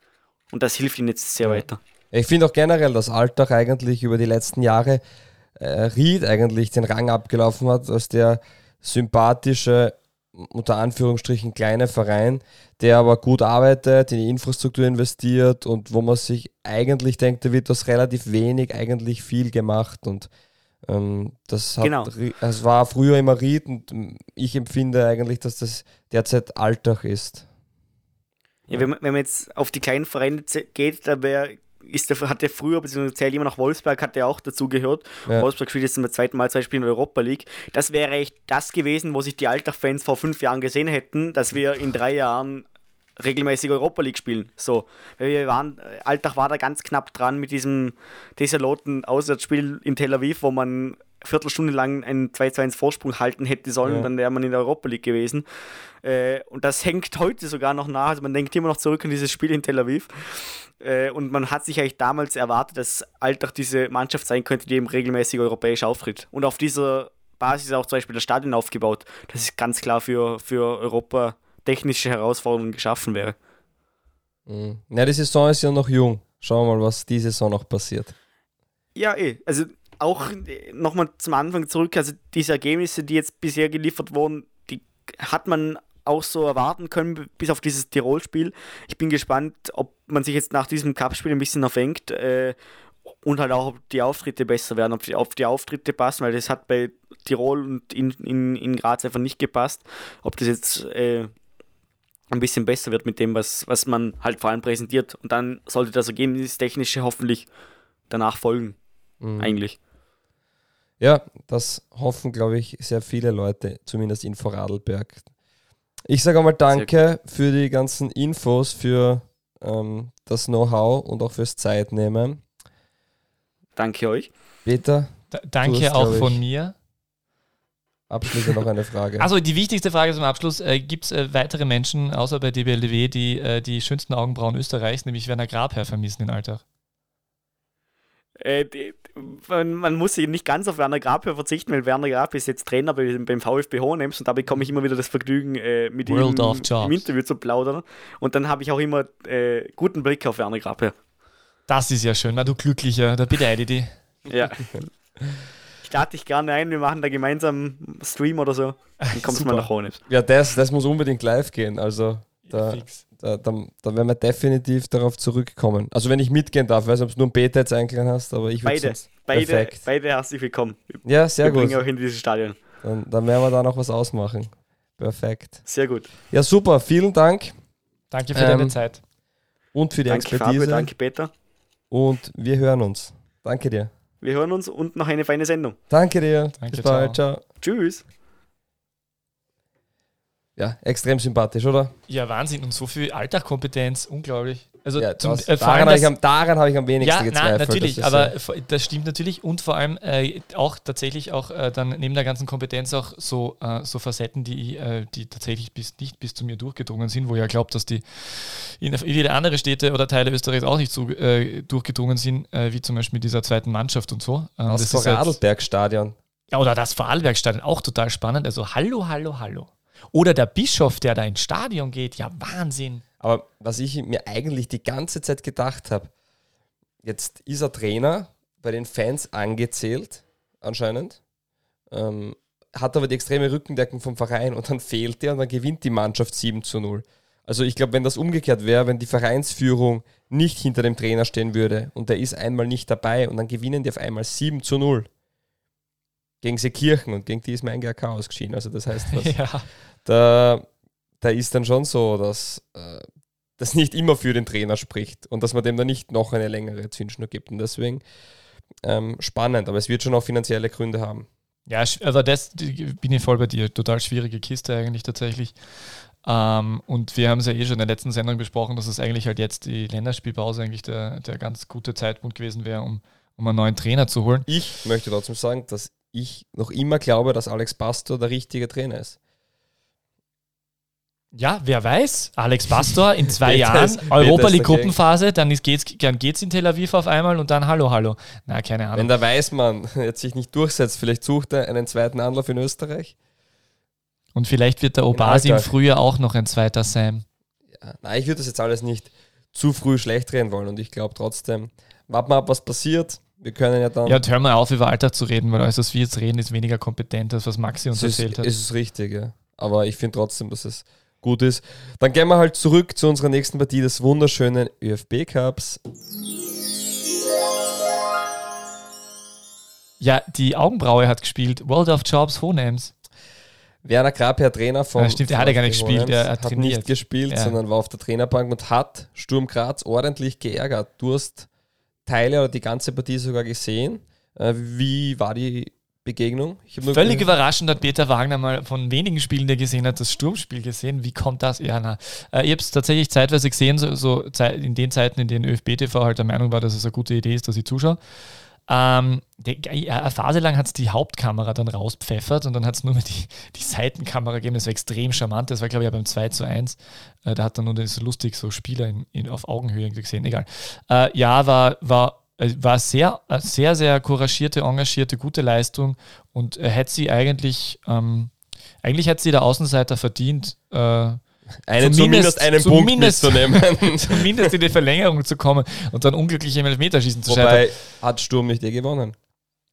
[0.53, 1.55] Und das hilft ihnen jetzt sehr ja.
[1.55, 1.81] weiter.
[2.11, 5.01] Ich finde auch generell, dass Alltag eigentlich über die letzten Jahre
[5.55, 8.41] äh, Ried eigentlich den Rang abgelaufen hat, als der
[8.81, 9.95] sympathische,
[10.33, 12.41] unter Anführungsstrichen kleine Verein,
[12.81, 17.53] der aber gut arbeitet, in die Infrastruktur investiert und wo man sich eigentlich denkt, da
[17.53, 20.31] wird das relativ wenig, eigentlich viel gemacht und
[20.89, 22.05] das, hat, genau.
[22.41, 27.47] das war früher immer Ried und ich empfinde eigentlich, dass das derzeit Alltag ist.
[28.67, 32.21] Ja, wenn man, wenn man jetzt auf die kleinen Vereine geht, da wäre ist der,
[32.29, 35.05] hat der früher, beziehungsweise zählt immer noch Wolfsberg, hat der auch dazu gehört.
[35.29, 35.43] Ja.
[35.43, 37.45] Wolfsberg spielt jetzt zum zweiten Mal zwei Spiele in der Europa League.
[37.73, 41.55] Das wäre echt das gewesen, wo sich die Alltag-Fans vor fünf Jahren gesehen hätten, dass
[41.55, 42.67] wir in drei Jahren
[43.23, 44.51] regelmäßig Europa League spielen.
[44.57, 44.87] So,
[45.19, 47.93] wir waren, Alltag war da ganz knapp dran mit diesem
[48.39, 53.97] desolaten Auswärtsspiel in Tel Aviv, wo man Viertelstunde lang einen 2-2-1 Vorsprung halten hätte sollen,
[53.97, 54.03] ja.
[54.03, 55.45] dann wäre man in der Europa League gewesen.
[56.03, 58.11] Äh, und das hängt heute sogar noch nach.
[58.11, 60.07] Also man denkt immer noch zurück an dieses Spiel in Tel Aviv.
[60.79, 64.77] Äh, und man hat sich eigentlich damals erwartet, dass Alltag diese Mannschaft sein könnte, die
[64.77, 66.29] eben regelmäßig europäisch auftritt.
[66.31, 69.05] Und auf dieser Basis ist auch zum Beispiel das Stadion aufgebaut.
[69.29, 71.37] Das ist ganz klar für, für Europa
[71.69, 73.35] technische Herausforderung geschaffen wäre.
[74.47, 74.79] Mhm.
[74.89, 76.23] Ja, die Saison ist ja noch jung.
[76.41, 78.15] Schauen wir mal, was diese Saison noch passiert.
[78.95, 79.39] Ja, eh.
[79.45, 79.67] Also
[79.99, 80.31] auch
[80.73, 84.81] nochmal zum Anfang zurück, also diese Ergebnisse, die jetzt bisher geliefert wurden, die
[85.19, 88.53] hat man auch so erwarten können, bis auf dieses Tirol-Spiel.
[88.87, 92.55] Ich bin gespannt, ob man sich jetzt nach diesem Cup-Spiel ein bisschen erfängt äh,
[93.25, 96.33] und halt auch, ob die Auftritte besser werden, ob die, ob die Auftritte passen, weil
[96.33, 96.91] das hat bei
[97.25, 99.83] Tirol und in, in, in Graz einfach nicht gepasst.
[100.23, 101.29] Ob das jetzt äh,
[102.31, 105.15] ein bisschen besser wird mit dem, was, was man halt vor allem präsentiert.
[105.17, 107.47] Und dann sollte das Ergebnistechnische hoffentlich
[108.09, 108.77] danach folgen.
[109.19, 109.41] Mhm.
[109.41, 109.81] Eigentlich.
[110.99, 115.23] Ja, das hoffen, glaube ich, sehr viele Leute, zumindest in Vorarlberg.
[116.07, 119.23] Ich sage einmal Danke für die ganzen Infos, für
[119.61, 122.43] ähm, das Know-how und auch fürs Zeitnehmen.
[123.75, 124.33] Danke euch.
[124.65, 125.09] Peter.
[125.33, 126.75] D danke hast, auch von mir.
[128.09, 129.21] Abschließend noch eine Frage.
[129.21, 130.61] Also die wichtigste Frage zum Abschluss.
[130.61, 135.05] Äh, Gibt es äh, weitere Menschen außer bei DBLW, die äh, die schönsten Augenbrauen Österreichs,
[135.05, 136.61] nämlich Werner Grabherr, vermissen in Alltag?
[138.41, 138.95] Äh, die,
[139.49, 142.67] man, man, muss sich nicht ganz auf Werner Grabherr verzichten, weil Werner Grabherr ist jetzt
[142.67, 146.09] Trainer beim, beim VfB Hohenems und da bekomme ich immer wieder das Vergnügen, äh, mit
[146.09, 147.83] World ihm im Interview zu plaudern.
[148.21, 150.95] Und dann habe ich auch immer äh, guten Blick auf Werner Grabherr.
[151.67, 153.85] Das ist ja schön, na du Glücklicher, da beneide ich dich.
[154.33, 154.49] Ja.
[155.89, 158.75] Ich lade dich gerne ein, wir machen da gemeinsam einen Stream oder so.
[158.99, 160.01] Dann kommst du mal nach Honitz.
[160.11, 161.79] Ja, das, das muss unbedingt live gehen.
[161.79, 162.19] Also
[162.51, 162.75] da,
[163.19, 165.89] da, da, da werden wir definitiv darauf zurückkommen.
[165.91, 168.35] Also wenn ich mitgehen darf, weiß nicht, ob du nur ein Beta jetzt eingeladen hast,
[168.35, 169.81] aber ich würde Beide, beide, Perfekt.
[169.87, 170.77] beide herzlich willkommen.
[171.05, 171.63] Ja, sehr wir gut.
[171.63, 172.55] bringen auch in dieses Stadion.
[172.83, 174.47] Dann, dann werden wir da noch was ausmachen.
[174.99, 175.63] Perfekt.
[175.65, 176.07] Sehr gut.
[176.33, 176.81] Ja, super.
[176.81, 177.53] Vielen Dank
[178.11, 179.03] Danke für Ähm, deine Zeit.
[179.73, 180.61] und für die danke Expertise.
[180.61, 181.31] Fabio, danke Peter.
[181.89, 183.15] Und wir hören uns.
[183.43, 183.91] Danke dir.
[184.21, 185.77] Wir hören uns und noch eine feine Sendung.
[185.89, 186.51] Danke dir.
[186.61, 187.15] Danke, Bis bald.
[187.15, 187.41] ciao.
[187.61, 188.05] Tschüss.
[190.57, 191.95] Ja, extrem sympathisch, oder?
[192.09, 192.65] Ja, Wahnsinn.
[192.65, 194.69] Und so viel Alltagkompetenz, unglaublich.
[194.89, 197.23] Also Ja, zum, das, äh, daran habe ich, am- daran habe ich am wenigsten ja,
[197.23, 197.59] gezweifelt.
[197.59, 201.51] nein, natürlich, Das aber ja- das stimmt natürlich und vor allem äh, auch tatsächlich auch
[201.51, 205.73] äh, dann neben der ganzen Kompetenz auch so, äh, so Facetten, die, äh, die tatsächlich
[205.75, 208.03] bis, nicht bis zu mir durchgedrungen sind, wo ich ja glaubt, dass die
[208.81, 212.97] in viele andere Städte oder Teile Österreichs auch nicht so äh, durchgedrungen sind, wie zum
[212.97, 214.49] Beispiel mit dieser zweiten Mannschaft und so.
[214.59, 216.15] Ähm, das ist halt- Vorarlberg-Stadion.
[216.51, 218.47] ja, oder das Vorarlbergstadion, auch total spannend.
[218.47, 219.67] Also hallo, hallo, hallo.
[220.13, 223.03] Oder der Bischof, der da ins Stadion geht, ja Wahnsinn.
[223.19, 226.09] Aber was ich mir eigentlich die ganze Zeit gedacht habe,
[227.03, 228.29] jetzt ist er Trainer,
[228.63, 230.25] bei den Fans angezählt,
[230.61, 231.23] anscheinend,
[231.93, 232.35] ähm,
[232.75, 235.91] hat aber die extreme Rückendeckung vom Verein und dann fehlt er und dann gewinnt die
[235.91, 237.03] Mannschaft 7 zu 0.
[237.45, 241.55] Also ich glaube, wenn das umgekehrt wäre, wenn die Vereinsführung nicht hinter dem Trainer stehen
[241.55, 244.77] würde und der ist einmal nicht dabei und dann gewinnen die auf einmal 7 zu
[244.77, 245.05] 0
[246.43, 248.55] gegen Seekirchen und gegen die ist mein GRK ausgeschieden.
[248.55, 249.63] Also das heißt, was, Ja.
[250.05, 250.67] da,
[251.21, 253.01] da ist dann schon so, dass äh,
[253.57, 256.49] das nicht immer für den Trainer spricht und dass man dem dann nicht noch eine
[256.49, 257.51] längere Zündschnur gibt.
[257.51, 258.01] Und deswegen
[258.85, 261.27] ähm, spannend, aber es wird schon auch finanzielle Gründe haben.
[261.67, 263.73] Ja, also das bin ich voll bei dir.
[263.73, 265.53] Total schwierige Kiste eigentlich tatsächlich.
[266.27, 269.01] Ähm, und wir haben es ja eh schon in der letzten Sendung besprochen, dass es
[269.01, 273.03] eigentlich halt jetzt die Länderspielpause eigentlich der, der ganz gute Zeitpunkt gewesen wäre, um,
[273.37, 274.43] um einen neuen Trainer zu holen.
[274.47, 278.99] Ich möchte trotzdem sagen, dass ich noch immer glaube, dass Alex Pastor der richtige Trainer
[278.99, 279.21] ist.
[281.31, 284.65] Ja, wer weiß, Alex Pastor in zwei Jahren, Europa League.
[284.65, 288.17] Gruppenphase, dann ist, geht's, dann geht's in Tel Aviv auf einmal und dann Hallo, Hallo.
[288.47, 289.01] Na, keine Ahnung.
[289.01, 293.17] Wenn der Weißmann jetzt sich nicht durchsetzt, vielleicht sucht er einen zweiten Anlauf in Österreich.
[294.33, 295.59] Und vielleicht wird der Obasi im.
[295.59, 297.25] Frühjahr auch noch ein zweiter Sam.
[297.83, 299.11] Ja, nein, ich würde das jetzt alles nicht
[299.53, 301.71] zu früh schlecht reden wollen und ich glaube trotzdem,
[302.07, 303.21] warten wir ab, was passiert.
[303.37, 304.07] Wir können ja dann.
[304.09, 306.39] Ja, und hör mal auf, über Alltag zu reden, weil alles, was wir jetzt reden,
[306.39, 308.47] ist weniger kompetent, als was Maxi uns Es ist, erzählt hat.
[308.47, 309.33] es ist richtig, ja.
[309.57, 310.85] Aber ich finde trotzdem, dass es
[311.21, 311.63] gut ist.
[311.99, 315.81] Dann gehen wir halt zurück zu unserer nächsten Partie des wunderschönen ÖFB Cups.
[319.99, 321.69] Ja, die Augenbraue hat gespielt.
[321.69, 322.95] World of Jobs Hohenems.
[323.83, 325.05] Werner Grabherr, Trainer von.
[325.05, 327.39] Ja, stimmt, er hat ja gar nicht gespielt, er hat hat nicht gespielt, Ja.
[327.39, 330.91] sondern war auf der Trainerbank und hat Sturm Graz ordentlich geärgert.
[330.99, 331.49] Du hast
[332.05, 334.01] Teile oder die ganze Partie sogar gesehen.
[334.35, 335.73] Äh, Wie war die
[336.09, 336.57] Begegnung?
[336.67, 340.63] Völlig überraschend hat Peter Wagner mal von wenigen Spielen, die er gesehen hat, das Sturmspiel
[340.63, 341.05] gesehen.
[341.05, 341.59] Wie kommt das?
[341.59, 341.99] Ja, na.
[342.33, 346.03] Äh, ich habe es tatsächlich zeitweise gesehen, so, so in den Zeiten, in denen ÖFB-TV
[346.03, 347.99] halt der Meinung war, dass es eine gute Idee ist, dass ich zuschaue.
[348.71, 352.77] Ähm, die, ja, eine Phase lang hat es die Hauptkamera dann rauspfeffert und dann hat
[352.77, 354.55] es nur mehr die, die Seitenkamera gegeben.
[354.55, 355.51] Das war extrem charmant.
[355.51, 356.79] Das war, glaube ich, auch beim 2 zu 1.
[357.25, 360.25] Äh, da hat dann nur das lustig so Spieler in, in, auf Augenhöhe gesehen.
[360.25, 360.47] Egal.
[360.89, 365.97] Äh, ja, war, war, war sehr, äh, sehr, sehr couragierte, engagierte, gute Leistung
[366.33, 368.31] und äh, hätte sie eigentlich, ähm,
[368.83, 371.19] eigentlich hätte sie der Außenseiter verdient, äh, einen,
[371.95, 373.99] zumindest- zumindest einen zumindest- Punkt mitzunehmen.
[373.99, 377.53] zumindest in die Verlängerung zu kommen und dann unglücklich im Elfmeterschießen zu scheitern.
[377.53, 377.71] Wobei
[378.03, 379.17] hat Sturm nicht eh gewonnen.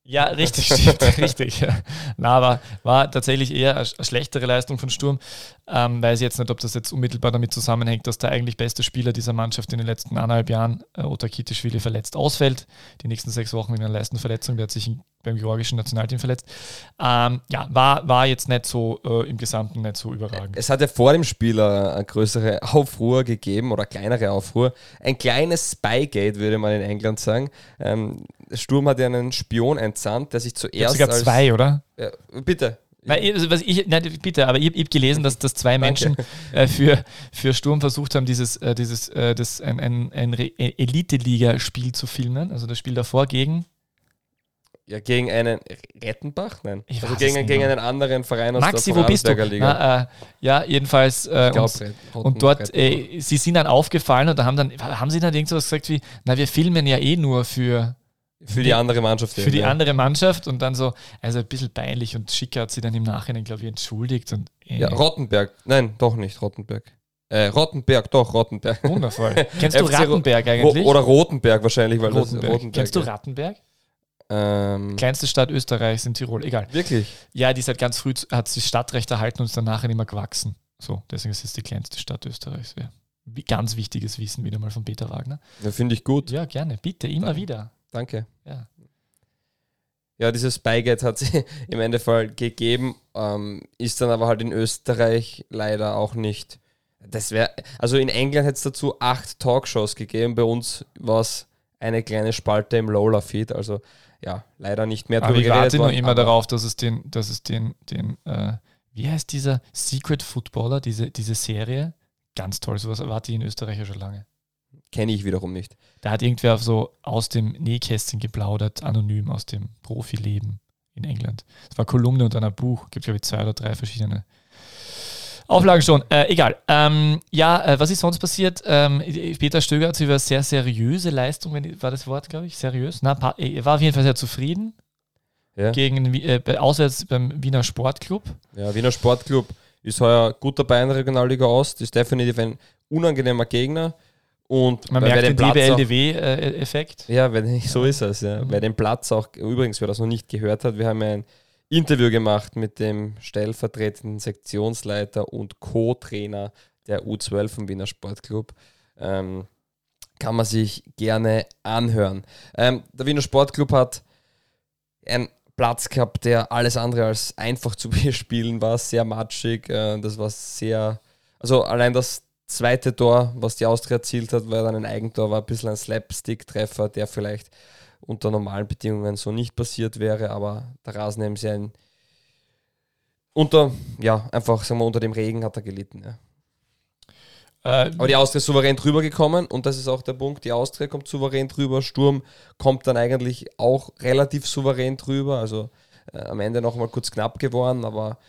[0.07, 0.71] Ja, richtig,
[1.17, 1.61] richtig.
[1.61, 1.79] Ja.
[2.17, 5.19] Na, aber war tatsächlich eher eine schlechtere Leistung von Sturm.
[5.67, 9.13] Ähm, weiß jetzt nicht, ob das jetzt unmittelbar damit zusammenhängt, dass der eigentlich beste Spieler
[9.13, 12.67] dieser Mannschaft in den letzten eineinhalb Jahren, äh, Ota Kitischwili, verletzt ausfällt.
[13.01, 14.57] Die nächsten sechs Wochen mit einer Leistenverletzung.
[14.57, 16.45] Der hat sich in, beim georgischen Nationalteam verletzt.
[16.99, 20.55] Ähm, ja, war, war jetzt nicht so äh, im Gesamten nicht so überragend.
[20.57, 24.73] Es hat ja vor dem Spiel eine, eine größere Aufruhr gegeben oder kleinere Aufruhr.
[25.01, 27.49] Ein kleines Spygate, würde man in England sagen.
[27.79, 30.93] Ähm, Sturm hat ja einen Spion entsandt, der sich zuerst.
[30.93, 31.83] sogar als, zwei, oder?
[31.97, 32.11] Ja,
[32.43, 32.77] bitte.
[33.05, 36.15] Nein, also was ich, nein, bitte, aber ich, ich habe gelesen, dass, dass zwei Menschen
[36.51, 41.91] äh, für, für Sturm versucht haben, dieses, äh, dieses äh, das, ein, ein, ein Elite-Liga-Spiel
[41.91, 42.51] zu filmen.
[42.51, 43.65] Also das Spiel davor gegen
[44.87, 45.59] Ja, gegen einen
[45.99, 46.59] Rettenbach?
[46.63, 46.83] Nein.
[46.85, 49.33] Ich also gegen, gegen einen anderen Verein aus Maxi, der wo bist du?
[49.33, 49.73] Liga.
[49.73, 50.05] Na, äh,
[50.41, 51.25] ja, jedenfalls.
[51.25, 54.71] Äh, glaub, und, Red- und dort, äh, sie sind dann aufgefallen und da haben dann,
[54.77, 57.95] haben sie dann irgend sowas gesagt wie, na, wir filmen ja eh nur für,
[58.45, 59.33] für die andere Mannschaft.
[59.33, 59.69] für die ja.
[59.69, 63.03] andere Mannschaft und dann so, also ein bisschen peinlich und Schicker hat sie dann im
[63.03, 65.51] Nachhinein, glaube ich, entschuldigt und äh, Ja, Rottenberg.
[65.65, 66.83] Nein, doch nicht Rottenberg.
[67.29, 68.83] Äh, Rottenberg, doch, Rottenberg.
[68.83, 69.33] wundervoll.
[69.59, 70.85] Kennst du Rattenberg eigentlich?
[70.85, 72.41] oder Rotenberg wahrscheinlich, weil Rotenberg.
[72.41, 72.73] das Rotenberg.
[72.73, 72.99] Kennst du.
[72.99, 73.57] Rattenberg?
[74.29, 76.67] Ähm, Kleinste Stadt Österreichs in Tirol, egal.
[76.71, 77.13] wirklich?
[77.33, 80.05] Ja, die ist halt ganz früh, hat sie Stadtrecht erhalten und ist dann nachher immer
[80.05, 80.55] gewachsen.
[80.79, 82.75] So, deswegen ist es die kleinste Stadt Österreichs.
[82.77, 82.89] Ja.
[83.47, 85.39] Ganz wichtiges Wissen wieder mal von Peter Wagner.
[85.63, 86.31] Ja, finde ich gut.
[86.31, 87.41] Ja, gerne, bitte, immer Danke.
[87.41, 87.71] wieder.
[87.91, 88.25] Danke.
[88.45, 88.67] Ja.
[90.17, 95.45] Ja, dieses Spygate hat sie im Endeffekt gegeben, ähm, ist dann aber halt in Österreich
[95.49, 96.59] leider auch nicht.
[96.99, 101.47] Das wäre, also in England hätte es dazu acht Talkshows gegeben, bei uns war es
[101.79, 103.81] eine kleine Spalte im Lola-Feed, also
[104.23, 107.29] ja, leider nicht mehr Aber ich warte worden, immer aber darauf, dass es den, dass
[107.29, 108.53] es den, den, äh,
[108.93, 111.93] wie heißt dieser Secret Footballer, diese, diese Serie?
[112.35, 114.25] Ganz toll, sowas erwarte ich in Österreich ja schon lange.
[114.91, 115.75] Kenne ich wiederum nicht.
[116.01, 120.59] Da hat irgendwer so aus dem Nähkästchen geplaudert, anonym aus dem Profileben
[120.93, 121.45] in England.
[121.69, 122.89] Es war Kolumne und dann ein Buch.
[122.89, 124.25] Gibt, glaube ich, zwei oder drei verschiedene
[125.47, 126.03] Auflagen schon.
[126.09, 126.55] Äh, egal.
[126.67, 128.61] Ähm, ja, äh, was ist sonst passiert?
[128.65, 129.01] Ähm,
[129.39, 133.01] Peter Stöger hat sich über sehr seriöse Leistung, wenn war das Wort, glaube ich, seriös?
[133.01, 134.73] Na, er war auf jeden Fall sehr zufrieden.
[135.57, 138.23] Ja, Gegen den äh, auswärts beim Wiener Sportclub.
[138.57, 139.47] ja Wiener Sportclub
[139.83, 142.57] ist heuer gut dabei in der Regionalliga Ost, ist definitiv ein
[142.89, 143.93] unangenehmer Gegner
[144.47, 147.05] und Man weil merkt den auch- DBLDW-Effekt.
[147.07, 148.21] Ja, wenn, so ist es.
[148.21, 148.43] Ja.
[148.43, 148.51] Mhm.
[148.51, 151.25] Wer den Platz auch, übrigens, wer das noch nicht gehört hat, wir haben ein
[151.69, 156.53] Interview gemacht mit dem stellvertretenden Sektionsleiter und Co-Trainer
[156.87, 158.53] der U12 vom Wiener Sportclub.
[158.97, 159.47] Ähm,
[160.19, 162.23] kann man sich gerne anhören.
[162.57, 164.03] Ähm, der Wiener Sportclub hat
[165.05, 169.69] einen Platz gehabt, der alles andere als einfach zu bespielen war, sehr matschig.
[169.69, 170.99] Äh, das war sehr,
[171.39, 175.41] also allein das zweite Tor, was die Austria erzielt hat, war dann ein Eigentor, war
[175.41, 177.49] ein bisschen ein Slapstick-Treffer, der vielleicht
[178.07, 181.73] unter normalen Bedingungen so nicht passiert wäre, aber der Rasen eben sehr ein,
[183.33, 186.03] unter, ja, einfach, sagen wir, unter dem Regen hat er gelitten.
[186.03, 186.17] Ja.
[187.65, 190.45] Äh, Aber die Austria ist souverän drüber gekommen und das ist auch der Punkt.
[190.45, 192.21] Die Austria kommt souverän drüber, Sturm
[192.57, 195.39] kommt dann eigentlich auch relativ souverän drüber.
[195.39, 195.71] Also
[196.13, 198.19] äh, am Ende noch mal kurz knapp geworden, aber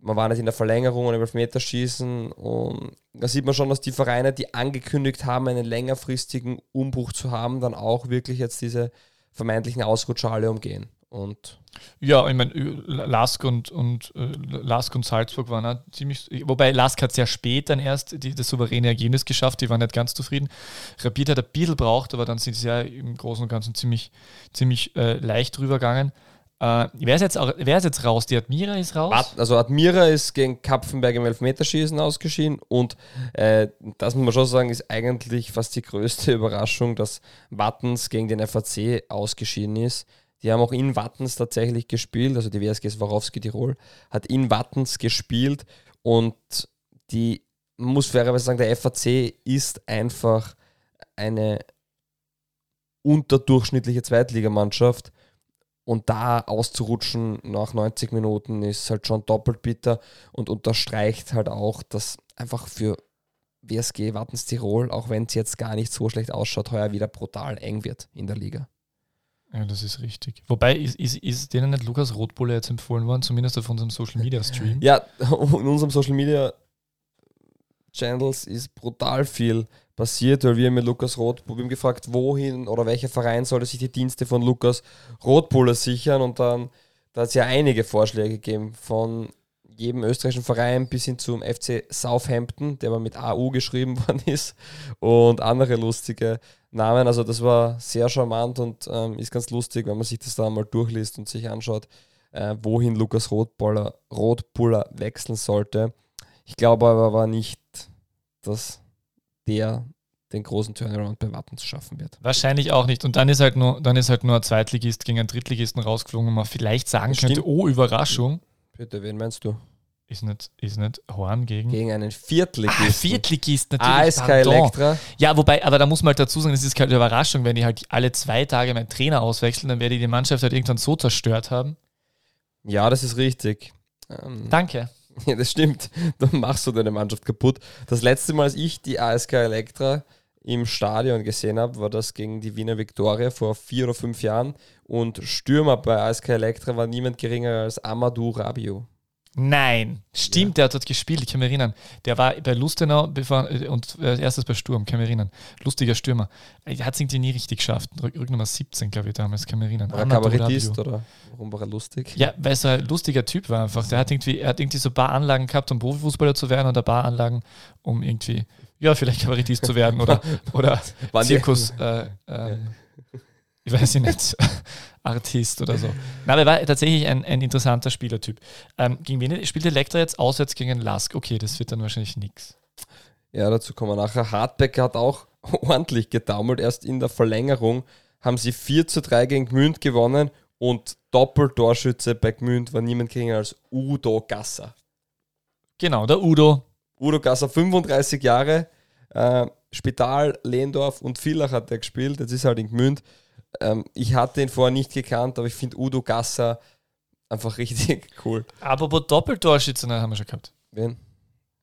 [0.00, 2.30] man war nicht in der Verlängerung und im Elfmeterschießen.
[2.32, 7.32] Und da sieht man schon, dass die Vereine, die angekündigt haben, einen längerfristigen Umbruch zu
[7.32, 8.92] haben, dann auch wirklich jetzt diese
[9.32, 10.86] vermeintlichen Ausrutscher alle umgehen.
[11.10, 11.58] Und
[12.00, 17.00] Ja, ich meine, Lask und, und äh, Lask und Salzburg waren auch ziemlich, wobei Lask
[17.00, 20.48] hat sehr spät dann erst die, das souveräne Ergebnis geschafft, die waren nicht ganz zufrieden.
[21.00, 24.10] Rapid hat ein bisschen braucht, aber dann sind sie ja im Großen und Ganzen ziemlich,
[24.52, 26.12] ziemlich äh, leicht drüber gegangen.
[26.60, 28.26] Äh, wer, ist jetzt, wer ist jetzt raus?
[28.26, 29.34] Die Admira ist raus?
[29.36, 32.96] Also Admira ist gegen Kapfenberg im Elfmeterschießen ausgeschieden und
[33.34, 38.26] äh, das muss man schon sagen, ist eigentlich fast die größte Überraschung, dass Wattens gegen
[38.26, 40.08] den FAC ausgeschieden ist.
[40.42, 43.76] Die haben auch in Wattens tatsächlich gespielt, also die WSG Swarovski Tirol
[44.10, 45.64] hat in Wattens gespielt
[46.02, 46.34] und
[47.12, 47.42] die,
[47.76, 50.54] muss fairerweise sagen, der FAC ist einfach
[51.14, 51.60] eine
[53.02, 55.12] unterdurchschnittliche Zweitligamannschaft
[55.88, 60.00] und da auszurutschen nach 90 Minuten ist halt schon doppelt bitter
[60.32, 62.98] und unterstreicht halt auch, dass einfach für
[63.62, 67.56] WSG Wattens Tirol, auch wenn es jetzt gar nicht so schlecht ausschaut, heuer wieder brutal
[67.56, 68.68] eng wird in der Liga.
[69.50, 70.42] Ja, das ist richtig.
[70.46, 74.22] Wobei, ist, ist, ist denen nicht Lukas Rotbulle jetzt empfohlen worden, zumindest auf unserem Social
[74.22, 74.82] Media Stream?
[74.82, 76.52] Ja, in unserem Social Media
[77.98, 82.86] Channels ist brutal viel passiert, weil wir mit Lukas Roth, wir haben gefragt, wohin oder
[82.86, 84.82] welcher Verein sollte sich die Dienste von Lukas
[85.24, 86.70] Rotbuller sichern und dann
[87.12, 89.30] da hat es ja einige Vorschläge gegeben von
[89.68, 94.54] jedem österreichischen Verein bis hin zum FC Southampton, der aber mit AU geschrieben worden ist
[95.00, 96.38] und andere lustige
[96.70, 97.06] Namen.
[97.06, 100.48] Also das war sehr charmant und ähm, ist ganz lustig, wenn man sich das da
[100.50, 101.88] mal durchliest und sich anschaut,
[102.32, 105.92] äh, wohin Lukas Rotbuller, Rotbuller wechseln sollte.
[106.48, 107.60] Ich glaube aber war nicht,
[108.42, 108.80] dass
[109.46, 109.84] der
[110.32, 112.18] den großen Turnaround bei Watten zu schaffen wird.
[112.20, 113.04] Wahrscheinlich auch nicht.
[113.04, 116.28] Und dann ist halt nur, dann ist halt nur ein Zweitligist gegen einen Drittligisten rausgeflogen,
[116.28, 117.46] wo man vielleicht sagen Das könnte, stimmt.
[117.46, 118.40] oh, Überraschung.
[118.76, 119.56] Bitte, wen meinst du?
[120.06, 121.70] Ist nicht, ist nicht Horn gegen.
[121.70, 122.86] Gegen einen Viertligisten.
[122.86, 123.94] ah, Viertligist, natürlich.
[123.94, 124.54] ASK pardon.
[124.54, 124.98] Elektra.
[125.18, 127.64] Ja, wobei, aber da muss man halt dazu sagen, das ist keine Überraschung, wenn die
[127.64, 130.96] halt alle zwei Tage meinen Trainer auswechseln, dann werde ich die Mannschaft halt irgendwann so
[130.96, 131.76] zerstört haben.
[132.64, 133.74] Ja, das ist richtig.
[134.08, 134.88] Ähm, Danke.
[135.26, 135.90] Ja, das stimmt.
[136.18, 137.58] Dann machst du deine Mannschaft kaputt.
[137.86, 140.04] Das letzte Mal, als ich die ASK Elektra
[140.42, 144.54] im Stadion gesehen habe, war das gegen die Wiener Viktoria vor vier oder fünf Jahren.
[144.84, 148.84] Und Stürmer bei ASK Elektra war niemand geringer als Amadou Rabiot.
[149.34, 151.74] Nein, stimmt, der hat dort gespielt, ich kann mich erinnern.
[152.04, 155.30] Der war bei Lustenau bevor, äh, und äh, erstes bei Sturm, kann mich erinnern.
[155.62, 156.28] Lustiger Stürmer.
[156.64, 157.90] Er hat es irgendwie nie richtig geschafft.
[158.02, 159.92] Rück, Rücknummer 17, glaube ich, damals, kann mich erinnern.
[159.92, 162.16] War er Kabarettist oder warum war er lustig?
[162.16, 163.86] Ja, weil es ein lustiger Typ war einfach.
[163.86, 166.68] Der hat irgendwie, er hat irgendwie so ein paar Anlagen gehabt, um Profifußballer zu werden
[166.68, 167.42] und ein paar Anlagen,
[167.82, 168.44] um irgendwie,
[168.80, 170.20] ja, vielleicht Kabarettist zu werden oder,
[170.52, 170.80] oder
[171.22, 171.72] Zirkus.
[171.78, 172.68] Äh, ähm,
[173.68, 174.36] ich weiß nicht,
[175.02, 175.88] Artist oder so.
[176.26, 178.40] Nein, aber er war tatsächlich ein, ein interessanter Spielertyp.
[178.78, 181.14] Ähm, gegen wen spielt Elektra jetzt auswärts gegen Lask?
[181.14, 182.56] Okay, das wird dann wahrscheinlich nichts.
[183.32, 184.30] Ja, dazu kommen wir nachher.
[184.30, 186.60] Hartbecker hat auch ordentlich getaumelt.
[186.60, 187.84] Erst in der Verlängerung
[188.20, 193.36] haben sie 4 zu 3 gegen Gmünd gewonnen und Doppeltorschütze bei Gmünd war niemand geringer
[193.36, 194.74] als Udo Gasser.
[195.78, 196.64] Genau, der Udo.
[196.98, 198.66] Udo Gasser, 35 Jahre,
[199.10, 202.18] äh, Spital, Lehndorf und Villach hat er gespielt.
[202.18, 203.02] Jetzt ist er halt in Gmünd.
[203.60, 206.60] Ähm, ich hatte ihn vorher nicht gekannt, aber ich finde Udo Gasser
[207.28, 208.44] einfach richtig cool.
[208.60, 210.52] Apropos Doppeltorschütze, nein, haben wir schon gehabt.
[210.70, 210.96] Wen?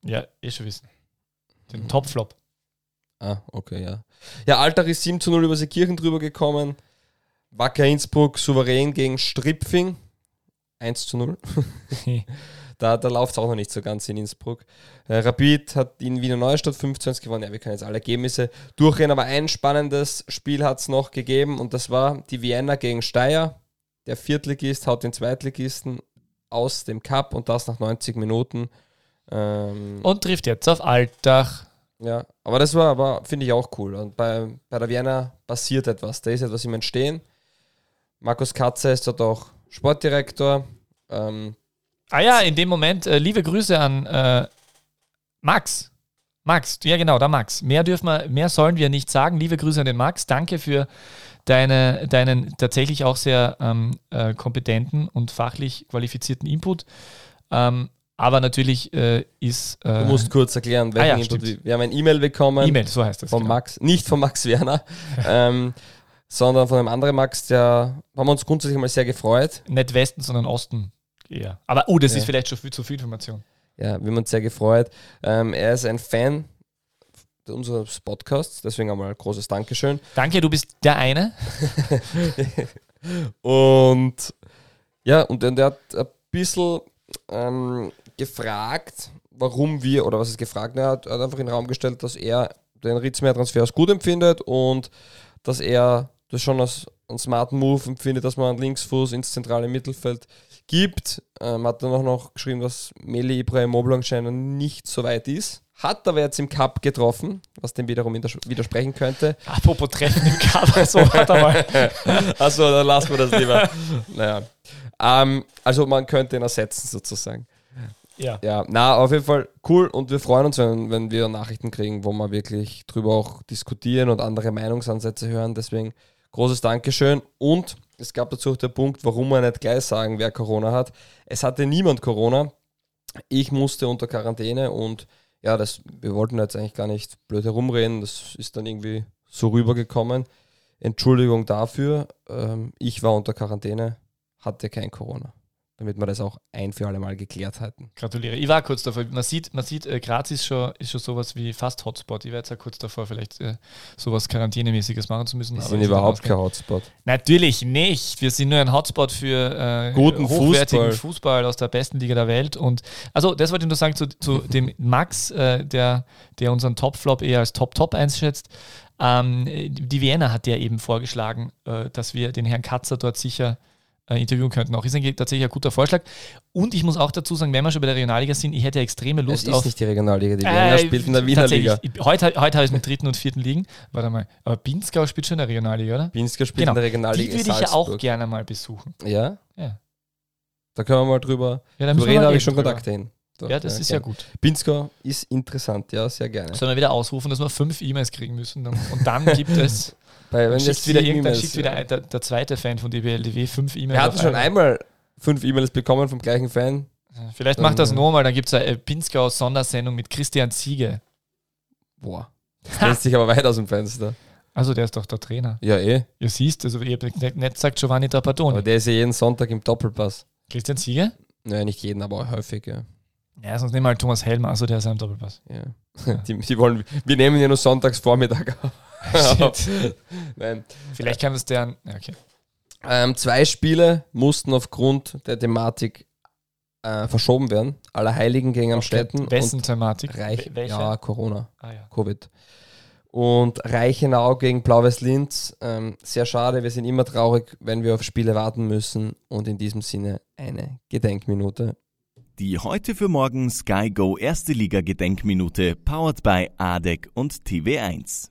[0.03, 0.87] Ja, eh schon wissen.
[1.71, 2.35] Den Topflop.
[3.19, 4.03] Ah, okay, ja.
[4.45, 6.75] Ja, Alter ist 7 zu 0 über Seekirchen drüber gekommen.
[7.51, 9.95] Wacker Innsbruck souverän gegen Stripfing.
[10.79, 11.37] 1 zu 0.
[12.77, 14.65] da da läuft es auch noch nicht so ganz in Innsbruck.
[15.07, 17.43] Äh, Rapid hat in Wiener Neustadt 15 gewonnen.
[17.43, 21.59] Ja, wir können jetzt alle Ergebnisse durchgehen, aber ein spannendes Spiel hat es noch gegeben
[21.59, 23.55] und das war die Vienna gegen Steyr.
[24.07, 25.99] Der Viertligist haut den Zweitligisten
[26.49, 28.69] aus dem Cup und das nach 90 Minuten.
[29.31, 31.65] Ähm, Und trifft jetzt auf Altach.
[31.99, 33.95] ja, aber das war aber, finde ich, auch cool.
[33.95, 36.21] Und bei, bei der Vienna passiert etwas.
[36.21, 37.21] Da ist etwas im Entstehen.
[38.19, 40.65] Markus Katze ist dort auch Sportdirektor.
[41.09, 41.55] Ähm,
[42.11, 44.47] Ah ja, in dem Moment, äh, liebe Grüße an äh,
[45.41, 45.91] Max.
[46.43, 47.61] Max, ja genau, da Max.
[47.63, 49.39] Mehr dürfen wir, mehr sollen wir nicht sagen.
[49.39, 50.27] Liebe Grüße an den Max.
[50.27, 50.87] Danke für
[51.45, 56.85] deine, deinen tatsächlich auch sehr ähm, äh, kompetenten und fachlich qualifizierten Input.
[57.49, 61.43] Ähm, aber natürlich äh, ist äh, du musst kurz erklären, welchen ja, Input stimmt.
[61.45, 63.29] wir- Wir haben ein E-Mail bekommen E-Mail, so heißt das.
[63.31, 63.53] von genau.
[63.55, 64.83] Max, nicht von Max Werner,
[65.27, 65.73] ähm,
[66.27, 69.63] sondern von einem anderen Max, der haben wir uns grundsätzlich mal sehr gefreut.
[69.67, 70.91] Nicht Westen, sondern Osten.
[71.29, 71.59] Eher.
[71.67, 72.19] Aber, oh, das Ja.
[72.19, 73.43] ist vielleicht schon viel zu viel Information.
[73.77, 74.89] Ja, wir haben uns sehr gefreut.
[75.23, 76.45] Ähm, er ist ein Fan
[77.47, 79.99] unseres Podcasts, deswegen einmal ein großes Dankeschön.
[80.15, 81.33] Danke, du bist der eine.
[83.41, 84.33] Und
[85.03, 86.81] ja, und dann der hat ein bisschen
[87.29, 91.67] ähm, gefragt, warum wir, oder was ist gefragt, er hat, hat einfach in den Raum
[91.67, 94.89] gestellt, dass er den Ritzmeier-Transfer als gut empfindet und
[95.43, 99.67] dass er das schon als einen smarten Move empfindet, dass man einen Linksfuß ins zentrale
[99.67, 100.27] Mittelfeld
[100.67, 101.21] gibt.
[101.41, 105.61] Ähm, hat dann auch noch geschrieben, dass Meli Ibrahimoğlu anscheinend nicht so weit ist.
[105.75, 109.35] Hat aber jetzt im Cup getroffen, was dem wiederum widers- widersprechen könnte.
[109.45, 111.65] Apropos Treffen im Cover, so warte mal.
[112.39, 113.69] Achso, dann lassen wir das lieber.
[114.15, 114.41] naja.
[114.99, 117.45] Ähm, also man könnte ihn ersetzen sozusagen.
[118.17, 118.39] Ja.
[118.41, 122.05] Ja, na, auf jeden Fall cool und wir freuen uns, wenn, wenn wir Nachrichten kriegen,
[122.05, 125.53] wo wir wirklich drüber auch diskutieren und andere Meinungsansätze hören.
[125.53, 125.93] Deswegen
[126.35, 127.21] großes Dankeschön.
[127.37, 130.91] Und es gab dazu auch der Punkt, warum wir nicht gleich sagen, wer Corona hat.
[131.25, 132.51] Es hatte niemand Corona.
[133.29, 135.07] Ich musste unter Quarantäne und
[135.41, 138.01] ja, das, wir wollten jetzt eigentlich gar nicht blöd herumreden.
[138.01, 140.25] Das ist dann irgendwie so rübergekommen.
[140.81, 142.09] Entschuldigung dafür.
[142.27, 143.95] Ähm, ich war unter Quarantäne,
[144.39, 145.33] hatte kein Corona.
[145.77, 147.91] Damit wir das auch ein für alle Mal geklärt hatten.
[147.95, 148.35] Gratuliere.
[148.35, 149.03] Ich war kurz davor.
[149.11, 152.23] Man sieht, man sieht äh, Graz ist schon, ist schon sowas wie fast Hotspot.
[152.23, 153.55] Ich war jetzt auch kurz davor, vielleicht äh,
[153.97, 155.57] sowas Quarantänemäßiges machen zu müssen.
[155.57, 156.83] Wir sind überhaupt kein Hotspot.
[157.03, 158.21] Natürlich nicht.
[158.21, 160.91] Wir sind nur ein Hotspot für äh, Guten hochwertigen Fußball.
[160.93, 161.45] Fußball.
[161.45, 162.55] aus der besten Liga der Welt.
[162.55, 162.81] Und
[163.13, 166.05] also das wollte ich nur sagen zu, zu dem Max, äh, der,
[166.39, 168.47] der unseren Topflop eher als Top-Top einschätzt.
[168.97, 173.57] Ähm, die Vienna hat ja eben vorgeschlagen, äh, dass wir den Herrn Katzer dort sicher
[174.09, 174.75] äh, interviewen könnten.
[174.75, 176.01] Auch ist eigentlich tatsächlich ein guter Vorschlag.
[176.51, 178.79] Und ich muss auch dazu sagen, wenn wir schon bei der Regionalliga sind, ich hätte
[178.79, 181.47] extreme Es Lust ist auf nicht die Regionalliga, die Wiener äh, spielt in der Wiener.
[181.47, 181.79] Liga.
[181.81, 183.65] Ich- Heute, heute habe ich mit dritten und vierten Ligen.
[183.91, 184.27] Warte mal.
[184.43, 186.09] Aber Pinzgau spielt schon in der Regionalliga, oder?
[186.09, 186.71] Pinsker spielt Genau.
[186.71, 188.93] in der Die Regionalliga würde ich ja auch gerne mal besuchen.
[189.03, 189.37] Ja?
[189.55, 189.79] Ja.
[190.75, 192.53] Da können wir mal drüber, Ja, drüber da müssen wir reden, mal habe ich schon
[192.55, 192.69] drüber.
[192.71, 193.09] Kontakte hin.
[193.37, 194.03] Doch, Ja, das ist ja gern.
[194.11, 194.25] gut.
[194.39, 196.53] Pinsker ist interessant, ja, sehr gerne.
[196.55, 198.63] Sollen wir wieder ausrufen, dass wir fünf E-Mails kriegen müssen?
[198.63, 199.93] Dann, und dann gibt es,
[200.31, 202.91] Dann wenn schickt jetzt wieder, irgendein, E-Mails- schickt wieder ein, der, der zweite Fan von
[202.91, 203.97] DBLDW fünf E-Mails.
[203.97, 204.79] Wir hatten schon einmal.
[205.17, 206.87] fünf E-Mails bekommen vom gleichen Fan.
[207.33, 211.01] Vielleicht macht das nochmal, dann gibt es eine Pinzgau Sondersendung mit Christian Ziege.
[211.97, 212.29] Boah.
[212.63, 214.15] Das lässt sich aber weit aus dem Fenster.
[214.55, 215.57] Also der ist doch der Trainer.
[215.61, 216.03] Ja, eh.
[216.17, 218.63] Ihr siehst, also ihr habt nicht, nicht sagt Giovanni Aber Trapattoni.
[218.63, 220.25] der ist ja jeden Sonntag im Doppelpass.
[220.49, 221.11] Christian Ziege?
[221.43, 222.83] Naja, nicht jeden, aber häufig, ja.
[223.43, 225.41] Ja, sonst nehmen wir halt Thomas Helmer, also der ist am Doppelpass.
[225.49, 225.55] ja.
[226.05, 226.13] Ja.
[226.27, 228.71] Die, die wollen, wir nehmen ja nur sonntags Vormittag auf.
[230.35, 230.65] Nein.
[230.93, 231.75] Vielleicht kann es der.
[231.85, 232.13] Ja, okay.
[232.83, 236.07] Ähm, zwei Spiele mussten aufgrund der Thematik
[236.83, 237.75] äh, verschoben werden.
[237.93, 240.17] Allerheiligen gegen Amstetten Wessen Thematik?
[240.17, 240.73] Reich, Wel- welche?
[240.75, 241.87] ja, Corona, Ah, ja.
[241.93, 242.29] Covid.
[243.11, 245.55] Und Reichenau gegen Blau-Weiß-Linz.
[245.61, 249.15] Ähm, sehr schade, wir sind immer traurig, wenn wir auf Spiele warten müssen.
[249.29, 251.77] Und in diesem Sinne eine Gedenkminute.
[252.37, 258.29] Die heute für morgen Sky Go Erste Liga Gedenkminute, powered by ADEC und TV1.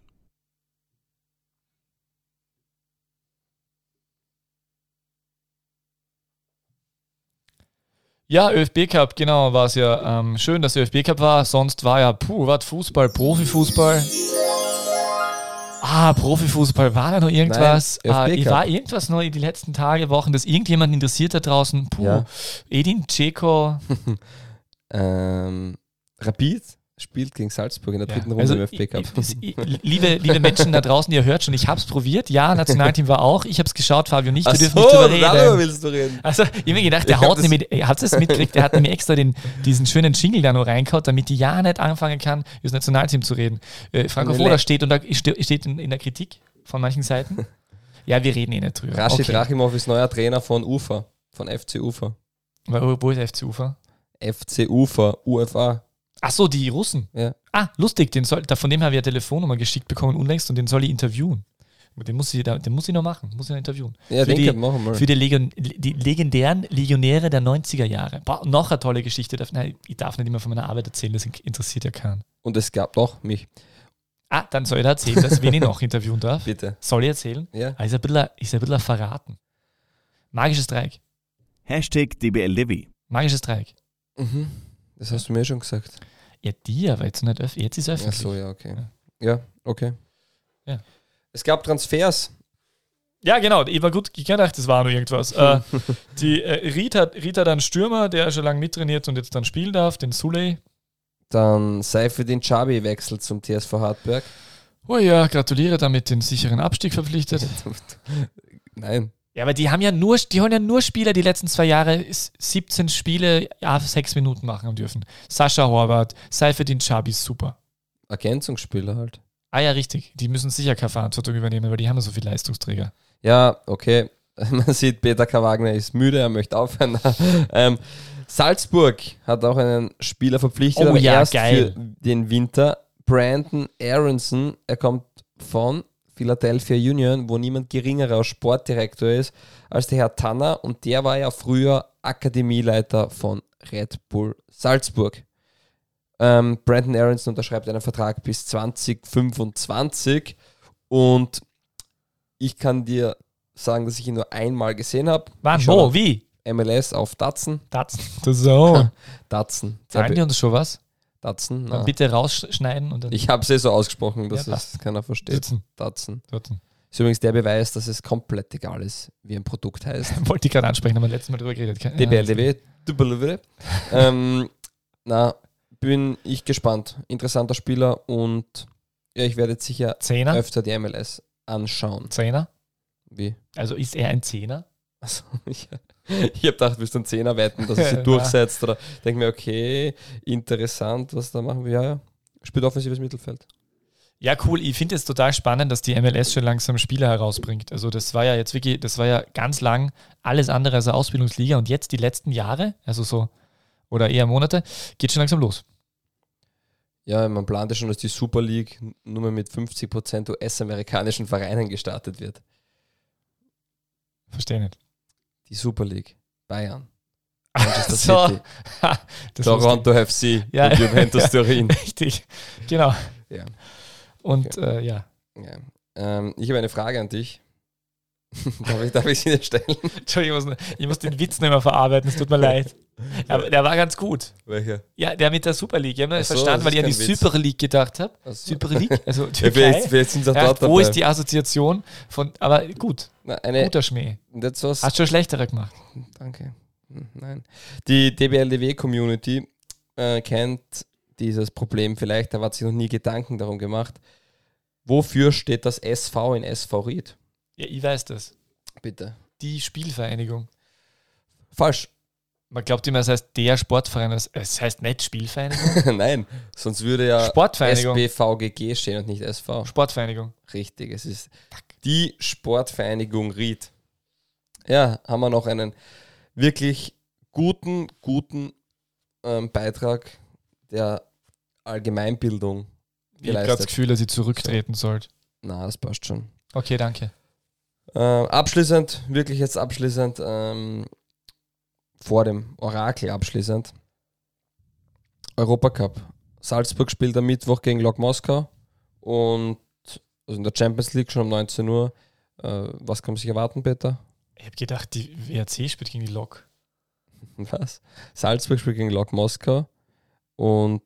[8.26, 10.20] Ja, ÖFB Cup, genau, war es ja.
[10.20, 11.46] Ähm, schön, dass ÖFB Cup war.
[11.46, 14.04] Sonst war ja, puh, was Fußball, Profifußball.
[15.86, 17.98] Ah, Profifußball, war da noch irgendwas?
[18.04, 21.90] Nein, ah, war irgendwas noch in den letzten Tage, Wochen, das irgendjemand interessiert da draußen?
[21.90, 22.24] Puh, Ja.
[22.70, 23.78] Edin Dzeko.
[24.92, 25.76] Ähm,
[26.20, 26.62] Rapid
[26.96, 29.02] spielt gegen Salzburg in der Ja, dritten Runde also, im FB Cup.
[29.82, 32.30] liebe, liebe Menschen da draußen, ihr hört schon, ich hab's probiert.
[32.30, 33.44] Ja, Nationalteam war auch.
[33.44, 34.46] Ich hab's geschaut, Fabio nicht.
[34.46, 35.58] Wir dürfen so, nicht drüber darüber reden.
[35.58, 36.20] willst du reden.
[36.22, 38.92] Also, ich hab mir gedacht, der Ich haut nämlich, habt es mitgekriegt, der hat nämlich
[38.92, 39.34] extra den,
[39.64, 43.22] diesen schönen Jingle da noch reingehauen, damit die ja nicht anfangen kann, über das Nationalteam
[43.22, 43.60] zu reden.
[43.90, 47.46] Äh, Franco Foda steht, und da ste- steht in, in der Kritik von manchen Seiten.
[48.06, 48.98] Ja, wir reden eh nicht drüber.
[48.98, 49.34] Rashid Okay.
[49.34, 52.14] Rachimov ist neuer Trainer von Ufa, von FC Ufa.
[52.66, 53.78] Wo, wo ist FC Ufer?
[54.20, 55.83] FC Ufa, UFA.
[56.26, 57.08] Ach so, die Russen.
[57.12, 57.34] Ja.
[57.52, 60.56] Ah, lustig, den soll, da, von dem habe ich eine Telefonnummer geschickt bekommen unlängst und
[60.56, 61.44] den soll ich interviewen.
[61.96, 63.94] Den muss ich, da- den muss ich noch machen, muss ich noch interviewen.
[64.08, 64.94] Ja, Für den die- machen wir.
[64.94, 68.20] Für die, Legion, die legendären Legionäre der 90er Jahre.
[68.24, 69.36] Boah, noch eine tolle Geschichte.
[69.36, 72.22] Darf, nein, ich darf nicht immer von meiner Arbeit erzählen, das interessiert ja keinen.
[72.42, 73.46] Und es gab doch mich,
[74.30, 76.44] Ah, dann soll ich da erzählen, dass wen ich noch interviewen darf.
[76.44, 76.76] bitte.
[76.80, 77.46] Soll ich erzählen?
[77.52, 77.74] Ja.
[77.76, 79.36] Ah, ist ein bisschen, ist ein bisschen verraten.
[80.32, 81.00] Magisches Dreieck.
[81.62, 82.86] Hashtag DBLDW.
[83.08, 83.74] Magisches Dreieck.
[84.16, 84.50] Mhm.
[84.96, 86.00] Das hast du mir schon gesagt.
[86.44, 88.20] Ja, die, aber jetzt nicht öff jetzt ist es Ach öffentlich.
[88.20, 88.76] so, ja, okay.
[89.20, 89.94] Ja, okay.
[90.66, 90.78] Ja.
[91.32, 92.32] Es gab Transfers.
[93.22, 93.64] Ja, genau.
[93.66, 95.32] Ich war gut, ich gedacht, das war nur irgendwas.
[95.32, 95.60] äh,
[96.20, 97.14] die äh, Ried, hat,
[97.48, 100.58] einen Stürmer, der schon lange mittrainiert und jetzt dann spielen darf, den Suley.
[101.30, 104.22] Dann Seifedin Chabi wechselt zum TSV Hartberg.
[104.86, 107.46] Oh ja, gratuliere damit den sicheren Abstieg verpflichtet.
[108.74, 109.10] Nein.
[109.34, 112.06] Ja, aber die haben ja nur, die haben ja nur Spieler, die letzten zwei Jahre
[112.06, 115.04] s- 17 Spiele ja, sechs Minuten machen dürfen.
[115.28, 117.58] Sascha Horvath, Seifedin Chabi, super.
[118.08, 119.20] Ergänzungsspieler halt.
[119.50, 120.12] Ah ja, richtig.
[120.14, 122.92] Die müssen sicher keine Verantwortung übernehmen, weil die haben ja so viele Leistungsträger.
[123.22, 124.10] Ja, okay.
[124.50, 125.42] Man sieht, Peter K.
[125.42, 126.98] Wagner ist müde, er möchte aufhören.
[127.52, 127.78] ähm,
[128.26, 131.72] Salzburg hat auch einen Spieler verpflichtet, Oh aber ja, erst geil.
[131.74, 132.78] für den Winter.
[133.06, 135.04] Brandon Aronson, er kommt
[135.36, 135.84] von
[136.16, 139.32] Philadelphia Union, wo niemand geringerer als Sportdirektor ist
[139.70, 143.42] als der Herr Tanner und der war ja früher Akademieleiter von
[143.72, 145.24] Red Bull Salzburg.
[146.18, 150.36] Ähm, Brandon Aronson unterschreibt einen Vertrag bis 2025
[150.88, 151.40] und
[152.38, 153.16] ich kann dir
[153.54, 155.24] sagen, dass ich ihn nur einmal gesehen habe.
[155.42, 155.66] Wann?
[155.66, 155.92] Wo?
[155.92, 156.26] Wie?
[156.46, 157.60] MLS auf Datsen.
[157.70, 158.88] Das, das so.
[159.28, 159.80] Datsen.
[159.88, 160.78] Sagen die uns schon was?
[161.24, 161.66] Datsen.
[161.66, 161.82] Dann Na.
[161.84, 165.34] bitte rausschneiden und dann Ich habe es eh so ausgesprochen, dass Ja, es keiner versteht.
[165.36, 165.64] sitzen.
[165.76, 166.22] Datsen.
[166.30, 166.60] sitzen.
[166.90, 170.12] Ist übrigens der Beweis, dass es komplett egal ist, wie ein Produkt heißt.
[170.28, 171.82] Wollte ich gerade ansprechen, haben wir letztes Mal drüber geredet.
[171.82, 172.54] DBLDW.
[172.86, 173.38] DBLDW.
[173.92, 174.48] ähm,
[175.04, 175.34] na,
[175.80, 176.96] bin ich gespannt.
[177.08, 178.66] Interessanter Spieler und
[179.16, 180.34] ja, ich werde jetzt sicher Zehner?
[180.34, 182.10] öfter die MLS anschauen.
[182.10, 182.48] Zehner?
[183.10, 183.34] Wie?
[183.56, 184.66] Also ist er ein Zehner?
[185.00, 185.68] Also, ich
[186.08, 188.62] ich habe gedacht, willst du einen Zehner wetten, dass er sich durchsetzt?
[188.62, 189.94] Oder denke mir, okay,
[190.24, 191.72] interessant, was da machen wir.
[191.72, 192.00] Ja, ja.
[192.42, 193.46] Spielt offensives Mittelfeld.
[194.18, 194.60] Ja, cool.
[194.60, 197.72] Ich finde es total spannend, dass die MLS schon langsam Spieler herausbringt.
[197.72, 199.92] Also das war ja jetzt wirklich, das war ja ganz lang
[200.22, 203.28] alles andere als eine Ausbildungsliga und jetzt die letzten Jahre, also so,
[203.90, 204.62] oder eher Monate,
[204.98, 205.64] geht schon langsam los.
[207.06, 212.18] Ja, man plante schon, dass die Super League nur mehr mit 50% US-amerikanischen Vereinen gestartet
[212.18, 212.40] wird.
[214.30, 214.78] Verstehe nicht.
[215.48, 216.16] Die Super League.
[216.48, 216.88] Bayern.
[217.56, 218.26] Manchester So.
[218.28, 218.40] City.
[219.42, 220.66] Toronto FC Ja.
[220.70, 221.70] und Juventus Turin.
[221.70, 222.24] Richtig,
[222.68, 222.94] genau.
[223.28, 223.44] Ja.
[224.22, 225.04] Und äh, ja,
[225.36, 225.58] Ja.
[225.96, 227.40] Ähm, ich habe eine Frage an dich.
[228.66, 229.64] darf, ich, darf ich sie dir stellen?
[229.96, 232.74] Entschuldigung, ich muss, ich muss den Witz nicht mehr verarbeiten, es tut mir leid.
[233.28, 234.32] Aber der war ganz gut.
[234.46, 234.84] Welche?
[234.96, 235.98] Ja, der mit der Super League.
[235.98, 236.92] Ich habe nicht so, verstanden, weil ich an die.
[236.92, 238.14] Super League gedacht habe.
[238.24, 239.50] Also, Super League, also ja, Türkei.
[239.50, 243.64] vielleicht, vielleicht sind sie auch Ja, wo ist die Assoziation von, aber gut, Na, eine,
[243.64, 244.18] guter Schmäh.
[244.32, 245.74] was, Hast schon schlechtere gemacht.
[246.18, 246.54] Danke.
[246.88, 247.44] Hm, Nein.
[247.88, 249.48] Die DBLDW-Community
[249.96, 250.62] äh, kennt
[251.18, 253.94] dieses Problem vielleicht, aber hat sich noch nie Gedanken darum gemacht.
[254.84, 257.16] Wofür steht das SV in SV Ried?
[257.56, 258.34] Ja, ich weiß das.
[258.82, 259.16] Bitte.
[259.40, 260.48] Die Spielvereinigung.
[261.50, 261.88] Falsch.
[262.50, 264.12] Man glaubt immer, es heißt der Sportverein.
[264.12, 265.96] Es heißt nicht Spielvereinigung.
[265.96, 266.26] Nein,
[266.56, 267.96] sonst würde ja Sportvereinigung.
[267.96, 269.64] SBVGG stehen und nicht SV.
[269.64, 270.32] Sportvereinigung.
[270.52, 271.30] Richtig, es ist
[271.84, 273.72] die Sportvereinigung Ried.
[274.66, 275.74] Ja, haben wir noch einen
[276.34, 276.94] wirklich
[277.32, 278.52] guten, guten
[279.24, 280.10] ähm, Beitrag
[280.70, 281.02] der
[281.64, 282.66] Allgemeinbildung
[283.20, 283.66] Ich habe gerade das geleistet.
[283.68, 285.08] Gefühl, dass ich zurücktreten sollte.
[285.42, 286.28] Na, das passt schon.
[286.52, 287.10] Okay, danke.
[287.94, 290.86] Ähm, abschließend, wirklich jetzt abschließend, ähm,
[292.04, 293.72] vor dem Orakel abschließend.
[295.38, 296.00] Europacup.
[296.40, 298.50] Salzburg spielt am Mittwoch gegen Lok Moskau
[299.00, 299.56] und
[300.26, 301.94] also in der Champions League schon um 19 Uhr.
[302.42, 303.98] Äh, was kann man sich erwarten, Peter?
[304.36, 306.46] Ich habe gedacht, die WRC spielt gegen die Lok.
[307.36, 307.80] Was?
[308.12, 309.66] Salzburg spielt gegen Lok Moskau
[310.36, 310.82] und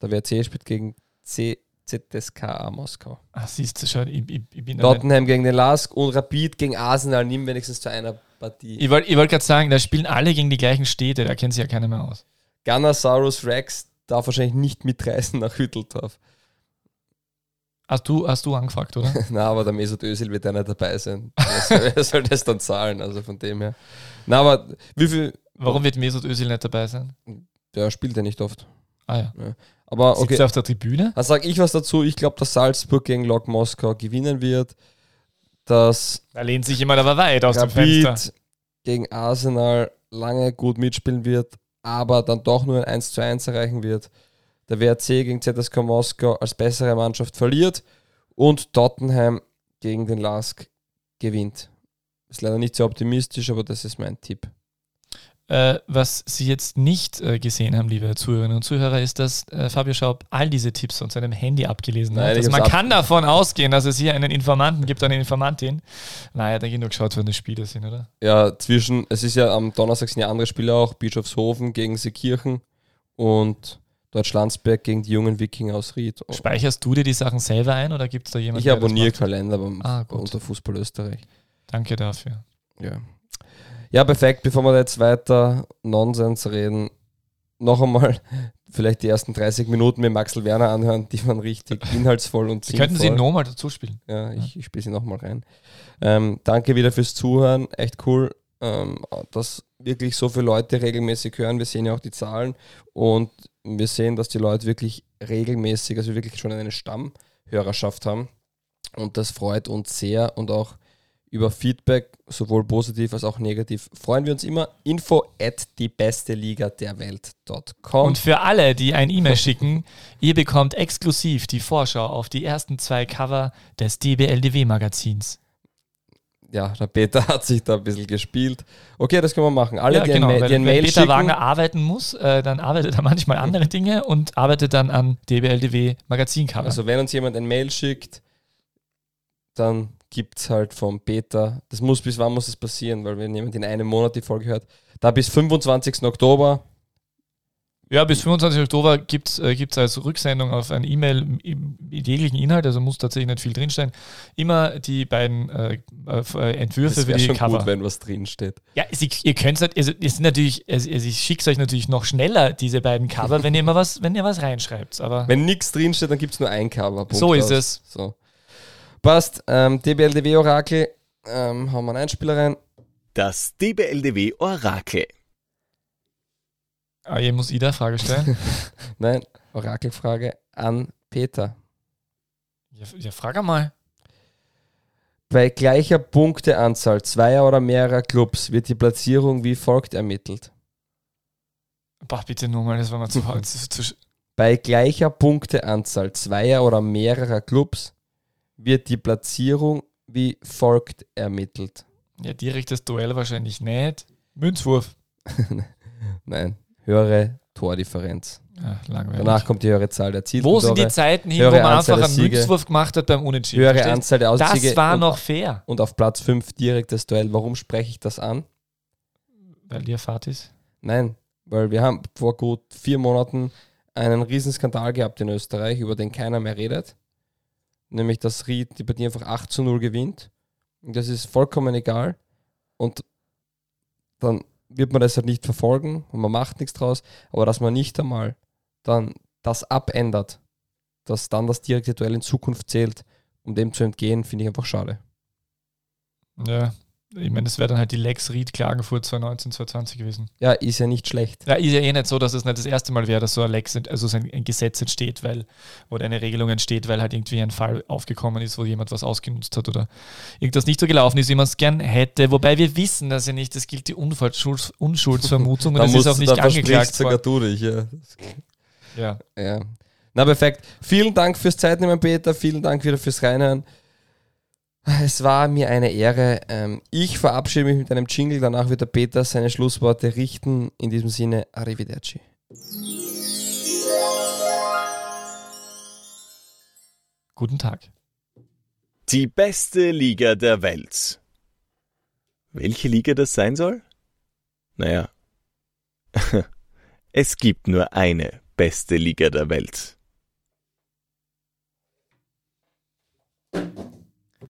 [0.00, 0.94] der WRC spielt gegen
[1.24, 3.18] C ZSKA Moskau.
[3.32, 6.76] Ach, siehst du schon, ich, ich, ich bin Tottenham gegen den Lask und Rapid gegen
[6.76, 7.24] Arsenal.
[7.24, 8.78] Nimm wenigstens zu einer Partie.
[8.80, 11.60] Ich wollte wollt gerade sagen, da spielen alle gegen die gleichen Städte, da kennt sich
[11.60, 12.26] ja keiner mehr aus.
[12.64, 16.18] Gunnosaurus Rex darf wahrscheinlich nicht mitreisen nach Hütteldorf.
[17.86, 19.12] Hast du, hast du angefragt, oder?
[19.30, 21.32] Na, aber der Mesut Özil wird ja nicht dabei sein.
[21.68, 23.02] Wer soll, das dann zahlen?
[23.02, 23.74] Also von dem her.
[24.26, 25.32] Na, aber wie viel.
[25.54, 27.12] Warum wird Mesut Özil nicht dabei sein?
[27.74, 28.66] Der spielt ja nicht oft.
[29.06, 29.34] Ah ja.
[29.86, 30.36] Aber Sitzt okay.
[30.38, 31.12] er auf der Tribüne?
[31.14, 32.04] Dann sage ich was dazu.
[32.04, 34.76] Ich glaube, dass Salzburg gegen Lok Moskau gewinnen wird.
[35.70, 38.10] Dass Da lehnt sich jemand aber weit aus dem Fenster.
[38.10, 38.34] Rapid
[38.82, 43.84] gegen Arsenal lange gut mitspielen wird, aber dann doch nur ein 1 zu 1 erreichen
[43.84, 44.10] wird.
[44.68, 47.84] Der WRC gegen ZSK Moskau als bessere Mannschaft verliert
[48.34, 49.40] und Tottenham
[49.78, 50.68] gegen den Lask
[51.20, 51.70] gewinnt.
[52.28, 54.48] Ist leider nicht so optimistisch, aber das ist mein Tipp.
[55.50, 59.68] Äh, was Sie jetzt nicht äh, gesehen haben, liebe Zuhörerinnen und Zuhörer, ist, dass äh,
[59.68, 62.36] Fabio Schaub all diese Tipps von seinem Handy abgelesen Nein, hat.
[62.36, 65.82] Also man ab- kann davon ausgehen, dass es hier einen Informanten gibt, eine Informantin.
[66.34, 68.08] Naja, da genug geschaut, wann die Spiele sind, oder?
[68.22, 72.60] Ja, zwischen, es ist ja am Donnerstag sind ja andere Spiele auch, Bischofshofen gegen Seekirchen
[73.16, 73.80] und
[74.12, 76.20] Deutschlandsberg gegen die jungen Wikinger aus Ried.
[76.30, 79.10] Speicherst du dir die Sachen selber ein oder gibt es da jemanden, Ich abonniere?
[79.10, 81.20] Kalender beim, Ah, unter Fußball Österreich.
[81.66, 82.44] Danke dafür.
[82.80, 82.98] Ja.
[83.90, 84.42] Ja, perfekt.
[84.42, 86.90] Bevor wir jetzt weiter Nonsens reden,
[87.58, 88.20] noch einmal
[88.70, 92.76] vielleicht die ersten 30 Minuten mit Maxel Werner anhören, die waren richtig inhaltsvoll und Sie
[92.76, 93.26] könnten sie sinnvoll.
[93.26, 94.00] nochmal dazu spielen.
[94.06, 95.44] Ja, ich, ich spiele sie nochmal rein.
[96.00, 97.68] Ähm, danke wieder fürs Zuhören.
[97.72, 98.30] Echt cool,
[98.60, 101.58] ähm, dass wirklich so viele Leute regelmäßig hören.
[101.58, 102.54] Wir sehen ja auch die Zahlen
[102.92, 103.30] und
[103.64, 108.28] wir sehen, dass die Leute wirklich regelmäßig, also wirklich schon eine Stammhörerschaft haben.
[108.96, 110.76] Und das freut uns sehr und auch
[111.32, 114.68] über Feedback, sowohl positiv als auch negativ, freuen wir uns immer.
[114.82, 118.06] Info at die beste Liga der Welt.com.
[118.06, 119.84] Und für alle, die ein E-Mail schicken,
[120.20, 125.38] ihr bekommt exklusiv die Vorschau auf die ersten zwei Cover des DBLDW-Magazins.
[126.50, 128.64] ja, der Peter hat sich da ein bisschen gespielt.
[128.98, 129.78] Okay, das können wir machen.
[129.78, 132.58] Alle, Ja, die, genau, ein, Ma- wenn Mail Peter schicken, Wagner arbeiten muss, äh, dann
[132.58, 136.64] arbeitet er manchmal andere Dinge und arbeitet dann an DBLDW Magazincover.
[136.66, 138.20] Also wenn uns jemand ein Mail schickt,
[139.54, 143.34] dann gibt es halt vom Peter, das muss, bis wann muss es passieren, weil wenn
[143.34, 144.66] jemand in einem Monat die Folge hört,
[145.00, 146.02] da bis 25.
[146.02, 146.64] Oktober,
[147.92, 148.62] ja, bis 25.
[148.62, 152.98] Oktober gibt es äh, gibt's als Rücksendung auf ein E-Mail mit jeglichen Inhalt, also muss
[152.98, 153.90] tatsächlich nicht viel drinstehen,
[154.36, 157.58] immer die beiden äh, äh, Entwürfe das für die schon Cover.
[157.58, 158.62] gut, wenn was drinsteht.
[158.76, 161.88] Ja, Sie, ihr könnt halt, also, es sind natürlich, also, also ich schicke euch natürlich
[161.88, 165.00] noch schneller diese beiden Cover, wenn ihr mal was, wenn ihr was reinschreibt.
[165.00, 167.06] Aber Wenn nichts drinsteht, dann gibt es nur ein Cover.
[167.06, 167.50] Punkt So ist aus.
[167.50, 167.82] es.
[167.88, 168.14] So.
[169.02, 170.88] Passt, ähm, DBLDW Orakel,
[171.24, 172.56] ähm, haben wir einen Einspieler rein.
[173.14, 175.06] Das DBLDW Orakel.
[177.04, 178.36] ah, ihr muss Ida Frage stellen.
[178.98, 179.24] Nein,
[179.54, 181.56] Orakelfrage an Peter.
[182.72, 183.72] ja, ja, frag einmal.
[185.30, 190.52] Bei gleicher Punkteanzahl zweier oder mehrerer Clubs wird die Platzierung wie folgt ermittelt.
[192.06, 193.94] Boah, bitte nur mal, das war mal zu, zu, zu
[194.36, 197.94] Bei gleicher Punkteanzahl zweier oder mehrerer Clubs
[198.64, 201.84] wird die Platzierung wie folgt ermittelt.
[202.22, 204.06] Ja, direktes Duell wahrscheinlich nicht.
[204.34, 204.96] Münzwurf.
[206.24, 208.40] Nein, höhere Tordifferenz.
[208.88, 209.24] Langweilig.
[209.24, 210.44] Danach kommt die höhere Zahl der Ziele.
[210.44, 212.36] Wo sind die Zeiten hin, wo man Anzahl einfach einen Siege.
[212.36, 213.62] Münzwurf gemacht hat beim Unentschieden?
[213.62, 213.94] höhere verstehst?
[213.94, 215.62] Anzahl der Aussiege das war und, noch fair.
[215.66, 217.32] und auf Platz 5 direktes Duell.
[217.32, 218.44] Warum spreche ich das an?
[219.68, 220.52] Weil dir Fahrt ist.
[220.82, 223.50] Nein, weil wir haben vor gut vier Monaten
[223.94, 226.96] einen Riesenskandal gehabt in Österreich, über den keiner mehr redet.
[227.90, 230.30] Nämlich, dass Ried die Partie einfach 8 zu 0 gewinnt.
[230.82, 232.16] Und das ist vollkommen egal.
[232.76, 233.04] Und
[234.20, 237.02] dann wird man das halt nicht verfolgen und man macht nichts draus.
[237.30, 238.36] Aber dass man nicht einmal
[238.82, 240.40] dann das abändert,
[241.04, 243.04] dass dann das direkte Duell in Zukunft zählt,
[243.42, 245.00] um dem zu entgehen, finde ich einfach schade.
[246.46, 246.72] Ja,
[247.16, 250.30] ich meine, das wäre dann halt die Lex Ried Klagenfurt 2019, 2020 gewesen.
[250.38, 251.44] Ja, ist ja nicht schlecht.
[251.44, 253.42] Ja, ist ja eh nicht so, dass es nicht das erste Mal wäre, dass so
[253.42, 255.44] ein Lex, also so ein, ein Gesetz entsteht, weil,
[255.88, 259.56] oder eine Regelung entsteht, weil halt irgendwie ein Fall aufgekommen ist, wo jemand was ausgenutzt
[259.56, 259.88] hat oder
[260.38, 262.30] irgendwas nicht so gelaufen ist, wie man es gern hätte.
[262.30, 266.06] Wobei wir wissen das ja nicht, das gilt die Unfallschulds Unschuldsvermutung und Da das ist
[266.06, 267.86] auch nicht da angeklagt sogar du dich, ja.
[268.96, 269.18] Ja.
[269.36, 269.60] Ja.
[270.14, 270.64] Na perfekt.
[270.80, 272.34] Vielen Dank fürs Zeitnehmen, Peter.
[272.34, 273.64] Vielen Dank wieder fürs Reinhören.
[274.84, 276.40] Es war mir eine Ehre.
[276.48, 278.40] Ähm, Ich verabschiede mich mit einem Jingle.
[278.40, 280.70] Danach wird der Peter seine Schlussworte richten.
[280.78, 282.20] In diesem Sinne, Arrivederci.
[287.34, 287.90] Guten Tag.
[289.08, 291.20] Die beste Liga der Welt.
[292.52, 293.82] Welche Liga das sein soll?
[294.76, 295.10] Naja,
[297.12, 299.98] Es gibt nur eine beste Liga der Welt.